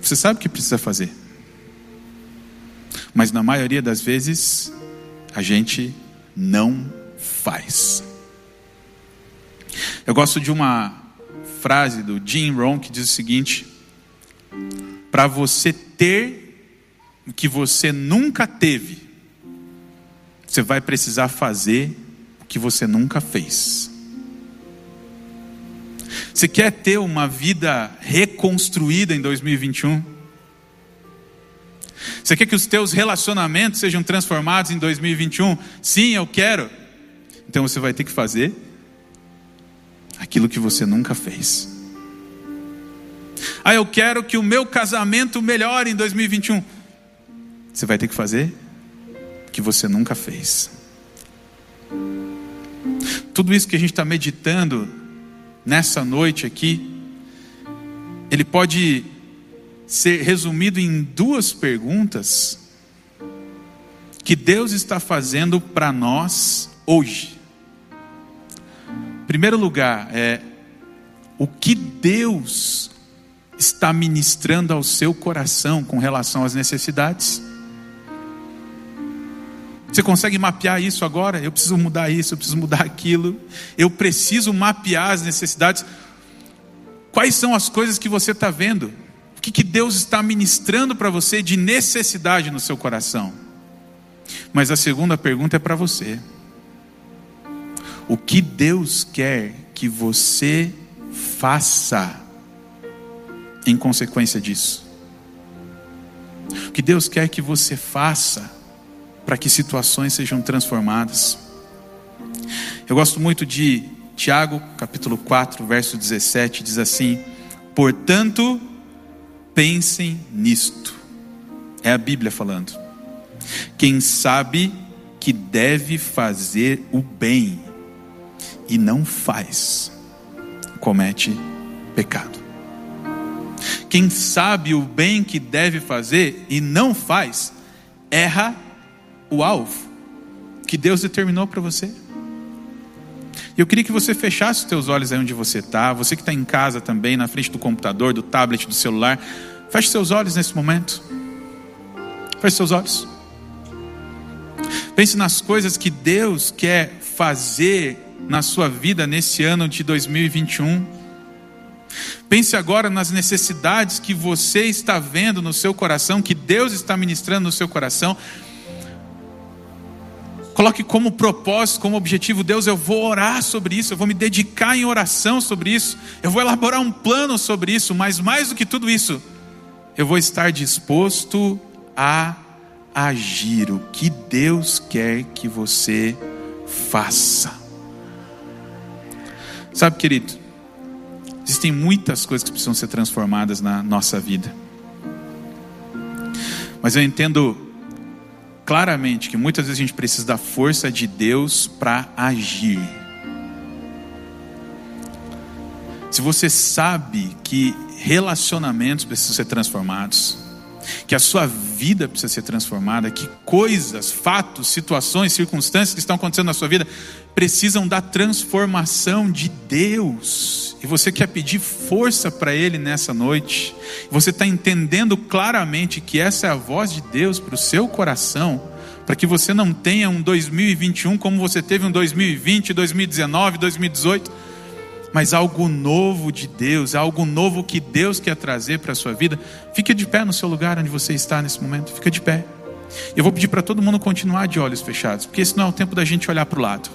você 0.00 0.16
sabe 0.16 0.38
o 0.38 0.40
que 0.40 0.48
precisa 0.48 0.78
fazer 0.78 1.21
mas 3.14 3.32
na 3.32 3.42
maioria 3.42 3.82
das 3.82 4.00
vezes 4.00 4.72
a 5.34 5.42
gente 5.42 5.94
não 6.36 6.92
faz. 7.18 8.02
Eu 10.06 10.14
gosto 10.14 10.40
de 10.40 10.50
uma 10.50 11.00
frase 11.60 12.02
do 12.02 12.20
Jim 12.24 12.52
Rohn 12.52 12.78
que 12.78 12.90
diz 12.90 13.04
o 13.04 13.12
seguinte: 13.12 13.66
para 15.10 15.26
você 15.26 15.72
ter 15.72 16.42
o 17.26 17.32
que 17.32 17.46
você 17.46 17.92
nunca 17.92 18.46
teve, 18.46 18.98
você 20.46 20.62
vai 20.62 20.80
precisar 20.80 21.28
fazer 21.28 21.96
o 22.40 22.44
que 22.44 22.58
você 22.58 22.86
nunca 22.86 23.20
fez. 23.20 23.90
Você 26.34 26.48
quer 26.48 26.70
ter 26.70 26.98
uma 26.98 27.26
vida 27.26 27.90
reconstruída 28.00 29.14
em 29.14 29.20
2021? 29.20 30.11
Você 32.22 32.36
quer 32.36 32.46
que 32.46 32.54
os 32.54 32.66
teus 32.66 32.92
relacionamentos 32.92 33.80
sejam 33.80 34.02
transformados 34.02 34.70
em 34.70 34.78
2021? 34.78 35.56
Sim, 35.80 36.14
eu 36.14 36.26
quero. 36.26 36.70
Então 37.48 37.66
você 37.66 37.78
vai 37.80 37.92
ter 37.92 38.04
que 38.04 38.10
fazer 38.10 38.52
aquilo 40.18 40.48
que 40.48 40.58
você 40.58 40.86
nunca 40.86 41.14
fez. 41.14 41.68
Ah, 43.64 43.74
eu 43.74 43.84
quero 43.84 44.22
que 44.24 44.36
o 44.36 44.42
meu 44.42 44.64
casamento 44.64 45.42
melhore 45.42 45.90
em 45.90 45.94
2021. 45.94 46.62
Você 47.72 47.86
vai 47.86 47.98
ter 47.98 48.08
que 48.08 48.14
fazer 48.14 48.52
o 49.46 49.50
que 49.50 49.60
você 49.60 49.88
nunca 49.88 50.14
fez. 50.14 50.70
Tudo 53.34 53.54
isso 53.54 53.66
que 53.66 53.76
a 53.76 53.78
gente 53.78 53.92
está 53.92 54.04
meditando 54.04 54.88
nessa 55.64 56.04
noite 56.04 56.44
aqui, 56.46 57.00
ele 58.30 58.44
pode 58.44 59.04
ser 59.92 60.22
resumido 60.22 60.80
em 60.80 61.02
duas 61.02 61.52
perguntas 61.52 62.58
que 64.24 64.34
Deus 64.34 64.72
está 64.72 64.98
fazendo 64.98 65.60
para 65.60 65.92
nós 65.92 66.70
hoje. 66.86 67.38
Em 68.88 69.26
primeiro 69.26 69.58
lugar, 69.58 70.08
é 70.10 70.40
o 71.38 71.46
que 71.46 71.74
Deus 71.74 72.90
está 73.58 73.92
ministrando 73.92 74.72
ao 74.72 74.82
seu 74.82 75.12
coração 75.12 75.84
com 75.84 75.98
relação 75.98 76.42
às 76.42 76.54
necessidades. 76.54 77.42
Você 79.88 80.02
consegue 80.02 80.38
mapear 80.38 80.82
isso 80.82 81.04
agora? 81.04 81.38
Eu 81.38 81.52
preciso 81.52 81.76
mudar 81.76 82.08
isso, 82.08 82.32
eu 82.32 82.38
preciso 82.38 82.56
mudar 82.56 82.80
aquilo. 82.80 83.38
Eu 83.76 83.90
preciso 83.90 84.54
mapear 84.54 85.10
as 85.10 85.20
necessidades. 85.20 85.84
Quais 87.12 87.34
são 87.34 87.54
as 87.54 87.68
coisas 87.68 87.98
que 87.98 88.08
você 88.08 88.30
está 88.30 88.50
vendo? 88.50 89.02
O 89.42 89.44
que, 89.44 89.50
que 89.50 89.64
Deus 89.64 89.96
está 89.96 90.22
ministrando 90.22 90.94
para 90.94 91.10
você 91.10 91.42
de 91.42 91.56
necessidade 91.56 92.48
no 92.48 92.60
seu 92.60 92.76
coração? 92.76 93.32
Mas 94.52 94.70
a 94.70 94.76
segunda 94.76 95.18
pergunta 95.18 95.56
é 95.56 95.58
para 95.58 95.74
você: 95.74 96.16
O 98.06 98.16
que 98.16 98.40
Deus 98.40 99.02
quer 99.02 99.52
que 99.74 99.88
você 99.88 100.72
faça 101.40 102.20
em 103.66 103.76
consequência 103.76 104.40
disso? 104.40 104.86
O 106.68 106.70
que 106.70 106.80
Deus 106.80 107.08
quer 107.08 107.28
que 107.28 107.42
você 107.42 107.76
faça 107.76 108.48
para 109.26 109.36
que 109.36 109.50
situações 109.50 110.12
sejam 110.12 110.40
transformadas? 110.40 111.36
Eu 112.88 112.94
gosto 112.94 113.18
muito 113.18 113.44
de 113.44 113.88
Tiago, 114.14 114.62
capítulo 114.78 115.18
4, 115.18 115.66
verso 115.66 115.96
17, 115.96 116.62
diz 116.62 116.78
assim: 116.78 117.18
Portanto, 117.74 118.60
Pensem 119.54 120.20
nisto. 120.32 120.94
É 121.82 121.92
a 121.92 121.98
Bíblia 121.98 122.30
falando. 122.30 122.78
Quem 123.76 124.00
sabe 124.00 124.72
que 125.18 125.32
deve 125.32 125.98
fazer 125.98 126.84
o 126.92 127.02
bem 127.02 127.60
e 128.68 128.78
não 128.78 129.04
faz, 129.04 129.92
comete 130.80 131.36
pecado. 131.94 132.40
Quem 133.88 134.08
sabe 134.08 134.74
o 134.74 134.82
bem 134.82 135.22
que 135.22 135.38
deve 135.38 135.80
fazer 135.80 136.46
e 136.48 136.60
não 136.60 136.94
faz, 136.94 137.52
erra 138.10 138.56
o 139.28 139.42
alvo 139.44 139.92
que 140.72 140.78
Deus 140.78 141.02
determinou 141.02 141.46
para 141.46 141.60
você. 141.60 141.92
Eu 143.56 143.66
queria 143.66 143.84
que 143.84 143.92
você 143.92 144.14
fechasse 144.14 144.60
os 144.60 144.66
teus 144.66 144.88
olhos 144.88 145.12
aí 145.12 145.18
onde 145.18 145.34
você 145.34 145.58
está. 145.58 145.92
Você 145.92 146.16
que 146.16 146.22
está 146.22 146.32
em 146.32 146.44
casa 146.44 146.80
também, 146.80 147.16
na 147.16 147.28
frente 147.28 147.50
do 147.50 147.58
computador, 147.58 148.12
do 148.12 148.22
tablet, 148.22 148.66
do 148.66 148.74
celular. 148.74 149.18
Feche 149.70 149.88
seus 149.88 150.10
olhos 150.10 150.36
nesse 150.36 150.54
momento. 150.54 151.02
Feche 152.40 152.56
seus 152.56 152.70
olhos. 152.70 153.06
Pense 154.96 155.16
nas 155.16 155.40
coisas 155.40 155.76
que 155.76 155.90
Deus 155.90 156.50
quer 156.50 156.98
fazer 157.00 157.98
na 158.28 158.42
sua 158.42 158.68
vida 158.68 159.06
nesse 159.06 159.42
ano 159.44 159.68
de 159.68 159.82
2021. 159.82 161.02
Pense 162.28 162.56
agora 162.56 162.88
nas 162.88 163.10
necessidades 163.10 163.98
que 163.98 164.14
você 164.14 164.64
está 164.64 164.98
vendo 164.98 165.42
no 165.42 165.52
seu 165.52 165.74
coração, 165.74 166.22
que 166.22 166.34
Deus 166.34 166.72
está 166.72 166.96
ministrando 166.96 167.44
no 167.44 167.52
seu 167.52 167.68
coração. 167.68 168.16
Coloque 170.54 170.82
como 170.82 171.12
propósito, 171.12 171.80
como 171.80 171.96
objetivo, 171.96 172.44
Deus, 172.44 172.66
eu 172.66 172.76
vou 172.76 173.04
orar 173.06 173.42
sobre 173.42 173.74
isso, 173.74 173.94
eu 173.94 173.96
vou 173.96 174.06
me 174.06 174.12
dedicar 174.12 174.76
em 174.76 174.84
oração 174.84 175.40
sobre 175.40 175.70
isso, 175.70 175.96
eu 176.22 176.30
vou 176.30 176.42
elaborar 176.42 176.80
um 176.80 176.92
plano 176.92 177.38
sobre 177.38 177.72
isso, 177.72 177.94
mas 177.94 178.20
mais 178.20 178.50
do 178.50 178.54
que 178.54 178.66
tudo 178.66 178.90
isso, 178.90 179.22
eu 179.96 180.06
vou 180.06 180.18
estar 180.18 180.52
disposto 180.52 181.58
a 181.96 182.36
agir 182.94 183.70
o 183.70 183.78
que 183.92 184.10
Deus 184.10 184.78
quer 184.78 185.24
que 185.34 185.48
você 185.48 186.16
faça. 186.66 187.52
Sabe, 189.72 189.96
querido, 189.96 190.34
existem 191.46 191.72
muitas 191.72 192.26
coisas 192.26 192.44
que 192.44 192.50
precisam 192.50 192.74
ser 192.74 192.88
transformadas 192.88 193.62
na 193.62 193.82
nossa 193.82 194.20
vida, 194.20 194.54
mas 196.82 196.94
eu 196.94 197.02
entendo 197.02 197.71
claramente 198.72 199.28
que 199.28 199.36
muitas 199.36 199.66
vezes 199.66 199.78
a 199.78 199.82
gente 199.82 199.92
precisa 199.92 200.26
da 200.26 200.38
força 200.38 200.90
de 200.90 201.06
Deus 201.06 201.66
para 201.66 202.08
agir. 202.16 202.80
Se 206.10 206.22
você 206.22 206.48
sabe 206.48 207.36
que 207.44 207.76
relacionamentos 207.98 209.04
precisam 209.04 209.36
ser 209.36 209.44
transformados, 209.44 210.38
que 211.06 211.14
a 211.14 211.18
sua 211.18 211.46
vida 211.46 212.08
precisa 212.08 212.32
ser 212.32 212.42
transformada, 212.42 213.10
que 213.10 213.28
coisas, 213.44 214.10
fatos, 214.10 214.68
situações, 214.68 215.32
circunstâncias 215.32 215.94
que 215.94 216.00
estão 216.00 216.16
acontecendo 216.16 216.46
na 216.46 216.54
sua 216.54 216.68
vida 216.68 216.86
precisam 217.34 217.88
da 217.88 218.00
transformação 218.00 219.30
de 219.30 219.50
Deus. 219.68 220.76
E 220.82 220.86
você 220.86 221.10
quer 221.10 221.28
pedir 221.28 221.58
força 221.58 222.30
para 222.30 222.54
Ele 222.54 222.78
nessa 222.78 223.14
noite. 223.14 223.74
Você 224.10 224.30
está 224.30 224.46
entendendo 224.46 225.16
claramente 225.16 226.00
que 226.00 226.20
essa 226.20 226.46
é 226.46 226.50
a 226.50 226.54
voz 226.54 226.92
de 226.92 227.00
Deus 227.00 227.38
para 227.38 227.54
o 227.54 227.58
seu 227.58 227.88
coração. 227.88 228.62
Para 229.06 229.16
que 229.16 229.26
você 229.26 229.52
não 229.52 229.72
tenha 229.72 230.08
um 230.08 230.22
2021 230.22 231.18
como 231.18 231.38
você 231.38 231.60
teve 231.60 231.86
um 231.86 231.90
2020, 231.90 232.72
2019, 232.72 233.58
2018 233.58 234.51
mas 235.12 235.34
algo 235.34 235.68
novo 235.68 236.32
de 236.32 236.46
Deus, 236.46 236.94
algo 236.94 237.24
novo 237.26 237.62
que 237.62 237.78
Deus 237.78 238.18
quer 238.18 238.34
trazer 238.34 238.78
para 238.78 238.92
a 238.92 238.94
sua 238.94 239.12
vida, 239.12 239.38
fique 239.74 239.92
de 239.92 240.06
pé 240.06 240.24
no 240.24 240.32
seu 240.32 240.48
lugar 240.48 240.78
onde 240.78 240.88
você 240.88 241.12
está 241.12 241.42
nesse 241.42 241.62
momento, 241.62 241.92
fica 241.92 242.10
de 242.10 242.20
pé. 242.20 242.44
Eu 243.14 243.22
vou 243.22 243.32
pedir 243.32 243.48
para 243.48 243.62
todo 243.62 243.82
mundo 243.82 243.98
continuar 243.98 244.46
de 244.46 244.58
olhos 244.58 244.80
fechados, 244.80 245.26
porque 245.26 245.40
esse 245.40 245.56
não 245.56 245.66
é 245.66 245.68
o 245.68 245.72
tempo 245.72 245.94
da 245.94 246.04
gente 246.04 246.30
olhar 246.30 246.46
para 246.46 246.58
o 246.58 246.62
lado. 246.62 246.90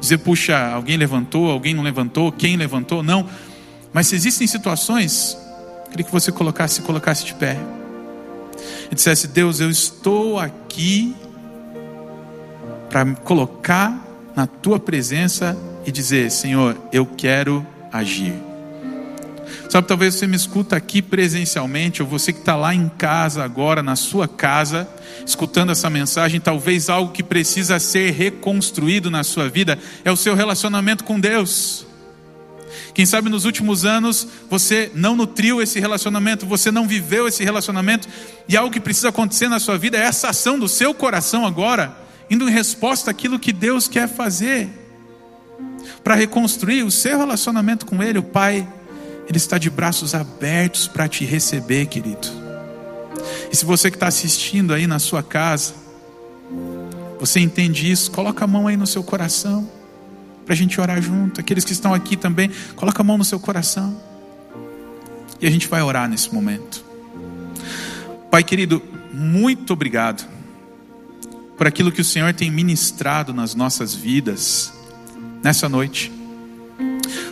Dizer, 0.00 0.18
puxa, 0.18 0.58
alguém 0.72 0.96
levantou, 0.96 1.50
alguém 1.50 1.74
não 1.74 1.82
levantou, 1.82 2.32
quem 2.32 2.56
levantou, 2.56 3.02
não. 3.02 3.28
Mas 3.92 4.06
se 4.06 4.14
existem 4.14 4.46
situações, 4.46 5.36
queria 5.90 6.04
que 6.04 6.12
você 6.12 6.32
colocasse, 6.32 6.76
se 6.76 6.82
colocasse 6.82 7.24
de 7.24 7.34
pé. 7.34 7.58
E 8.90 8.94
dissesse, 8.94 9.28
Deus, 9.28 9.60
eu 9.60 9.70
estou 9.70 10.38
aqui 10.38 11.14
para 12.88 13.14
colocar 13.14 14.06
na 14.34 14.46
tua 14.46 14.80
presença 14.80 15.56
e 15.86 15.92
dizer: 15.92 16.30
Senhor, 16.30 16.76
eu 16.92 17.06
quero 17.06 17.66
agir. 17.92 18.34
Sabe, 19.68 19.86
talvez 19.86 20.14
você 20.14 20.26
me 20.26 20.36
escuta 20.36 20.76
aqui 20.76 21.00
presencialmente, 21.00 22.02
ou 22.02 22.08
você 22.08 22.32
que 22.32 22.40
está 22.40 22.56
lá 22.56 22.74
em 22.74 22.88
casa 22.88 23.44
agora, 23.44 23.82
na 23.82 23.94
sua 23.94 24.26
casa, 24.26 24.88
escutando 25.24 25.70
essa 25.70 25.88
mensagem, 25.88 26.40
talvez 26.40 26.88
algo 26.88 27.12
que 27.12 27.22
precisa 27.22 27.78
ser 27.78 28.12
reconstruído 28.12 29.10
na 29.10 29.22
sua 29.22 29.48
vida 29.48 29.78
é 30.04 30.10
o 30.10 30.16
seu 30.16 30.34
relacionamento 30.34 31.04
com 31.04 31.20
Deus. 31.20 31.86
Quem 32.92 33.06
sabe 33.06 33.30
nos 33.30 33.44
últimos 33.44 33.84
anos 33.84 34.26
você 34.48 34.90
não 34.94 35.14
nutriu 35.14 35.62
esse 35.62 35.78
relacionamento, 35.78 36.46
você 36.46 36.72
não 36.72 36.88
viveu 36.88 37.28
esse 37.28 37.44
relacionamento, 37.44 38.08
e 38.48 38.56
algo 38.56 38.72
que 38.72 38.80
precisa 38.80 39.10
acontecer 39.10 39.48
na 39.48 39.60
sua 39.60 39.78
vida 39.78 39.96
é 39.96 40.02
essa 40.02 40.30
ação 40.30 40.58
do 40.58 40.68
seu 40.68 40.92
coração 40.92 41.46
agora, 41.46 41.96
indo 42.28 42.48
em 42.48 42.52
resposta 42.52 43.10
àquilo 43.10 43.38
que 43.38 43.52
Deus 43.52 43.86
quer 43.86 44.08
fazer 44.08 44.79
para 46.02 46.14
reconstruir 46.14 46.82
o 46.82 46.90
seu 46.90 47.18
relacionamento 47.18 47.86
com 47.86 48.02
Ele, 48.02 48.18
o 48.18 48.22
Pai, 48.22 48.66
Ele 49.28 49.36
está 49.36 49.58
de 49.58 49.70
braços 49.70 50.14
abertos 50.14 50.88
para 50.88 51.08
te 51.08 51.24
receber, 51.24 51.86
querido. 51.86 52.28
E 53.52 53.56
se 53.56 53.64
você 53.64 53.90
que 53.90 53.96
está 53.96 54.06
assistindo 54.06 54.72
aí 54.72 54.86
na 54.86 54.98
sua 54.98 55.22
casa, 55.22 55.74
você 57.18 57.40
entende 57.40 57.90
isso, 57.90 58.10
coloca 58.10 58.44
a 58.44 58.48
mão 58.48 58.66
aí 58.66 58.76
no 58.76 58.86
seu 58.86 59.02
coração, 59.02 59.68
para 60.44 60.54
a 60.54 60.56
gente 60.56 60.80
orar 60.80 61.00
junto. 61.02 61.40
Aqueles 61.40 61.64
que 61.64 61.72
estão 61.72 61.92
aqui 61.92 62.16
também, 62.16 62.50
coloca 62.74 63.02
a 63.02 63.04
mão 63.04 63.18
no 63.18 63.24
seu 63.24 63.38
coração. 63.38 64.00
E 65.40 65.46
a 65.46 65.50
gente 65.50 65.68
vai 65.68 65.82
orar 65.82 66.08
nesse 66.08 66.32
momento. 66.32 66.84
Pai 68.30 68.42
querido, 68.42 68.82
muito 69.12 69.72
obrigado 69.72 70.26
por 71.56 71.66
aquilo 71.66 71.92
que 71.92 72.00
o 72.00 72.04
Senhor 72.04 72.32
tem 72.32 72.50
ministrado 72.50 73.34
nas 73.34 73.54
nossas 73.54 73.94
vidas 73.94 74.72
nessa 75.42 75.68
noite. 75.68 76.12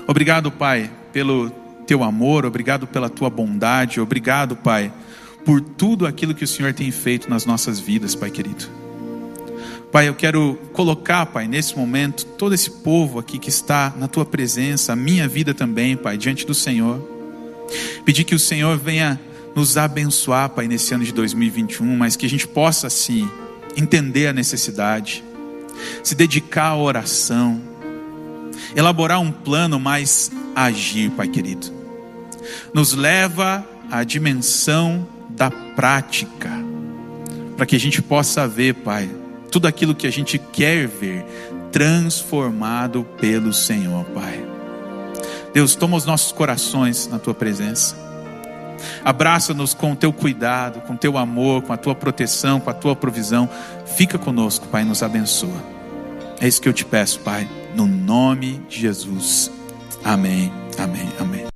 Obrigado, 0.06 0.50
Pai, 0.50 0.90
pelo 1.12 1.50
teu 1.86 2.02
amor, 2.02 2.44
obrigado 2.44 2.86
pela 2.86 3.08
tua 3.08 3.30
bondade, 3.30 4.00
obrigado, 4.00 4.56
Pai, 4.56 4.92
por 5.44 5.60
tudo 5.60 6.06
aquilo 6.06 6.34
que 6.34 6.44
o 6.44 6.48
Senhor 6.48 6.72
tem 6.74 6.90
feito 6.90 7.30
nas 7.30 7.46
nossas 7.46 7.80
vidas, 7.80 8.14
Pai 8.14 8.30
querido. 8.30 8.66
Pai, 9.90 10.06
eu 10.06 10.14
quero 10.14 10.58
colocar, 10.74 11.24
Pai, 11.26 11.48
nesse 11.48 11.74
momento, 11.74 12.26
todo 12.26 12.54
esse 12.54 12.70
povo 12.70 13.18
aqui 13.18 13.38
que 13.38 13.48
está 13.48 13.94
na 13.96 14.06
tua 14.06 14.26
presença, 14.26 14.92
a 14.92 14.96
minha 14.96 15.26
vida 15.26 15.54
também, 15.54 15.96
Pai, 15.96 16.18
diante 16.18 16.46
do 16.46 16.52
Senhor. 16.52 17.02
Pedir 18.04 18.24
que 18.24 18.34
o 18.34 18.38
Senhor 18.38 18.76
venha 18.76 19.18
nos 19.54 19.78
abençoar, 19.78 20.50
Pai, 20.50 20.68
nesse 20.68 20.92
ano 20.92 21.04
de 21.04 21.12
2021, 21.12 21.96
mas 21.96 22.16
que 22.16 22.26
a 22.26 22.28
gente 22.28 22.46
possa, 22.46 22.90
sim, 22.90 23.28
entender 23.74 24.26
a 24.26 24.32
necessidade, 24.32 25.24
se 26.02 26.14
dedicar 26.14 26.66
à 26.66 26.76
oração, 26.76 27.62
elaborar 28.74 29.20
um 29.20 29.30
plano, 29.30 29.78
mas 29.78 30.30
agir, 30.54 31.10
Pai 31.10 31.28
querido. 31.28 31.72
Nos 32.72 32.92
leva 32.94 33.64
a 33.90 34.04
dimensão 34.04 35.06
da 35.30 35.50
prática, 35.50 36.50
para 37.56 37.66
que 37.66 37.76
a 37.76 37.80
gente 37.80 38.02
possa 38.02 38.46
ver, 38.46 38.74
Pai, 38.74 39.08
tudo 39.50 39.66
aquilo 39.66 39.94
que 39.94 40.06
a 40.06 40.12
gente 40.12 40.38
quer 40.38 40.86
ver 40.86 41.24
transformado 41.72 43.04
pelo 43.20 43.52
Senhor, 43.52 44.04
Pai. 44.06 44.44
Deus, 45.52 45.74
toma 45.74 45.96
os 45.96 46.04
nossos 46.04 46.32
corações 46.32 47.08
na 47.08 47.18
tua 47.18 47.34
presença. 47.34 47.96
Abraça-nos 49.04 49.74
com 49.74 49.92
o 49.92 49.96
teu 49.96 50.12
cuidado, 50.12 50.80
com 50.82 50.92
o 50.92 50.96
teu 50.96 51.16
amor, 51.18 51.62
com 51.62 51.72
a 51.72 51.76
tua 51.76 51.94
proteção, 51.94 52.60
com 52.60 52.70
a 52.70 52.74
tua 52.74 52.94
provisão. 52.94 53.48
Fica 53.96 54.18
conosco, 54.18 54.68
Pai, 54.68 54.84
nos 54.84 55.02
abençoa. 55.02 55.62
É 56.40 56.46
isso 56.46 56.60
que 56.60 56.68
eu 56.68 56.72
te 56.72 56.84
peço, 56.84 57.20
Pai, 57.20 57.48
no 57.78 57.86
nome 57.86 58.60
de 58.68 58.80
Jesus. 58.80 59.52
Amém, 60.02 60.52
amém, 60.76 61.08
amém. 61.20 61.48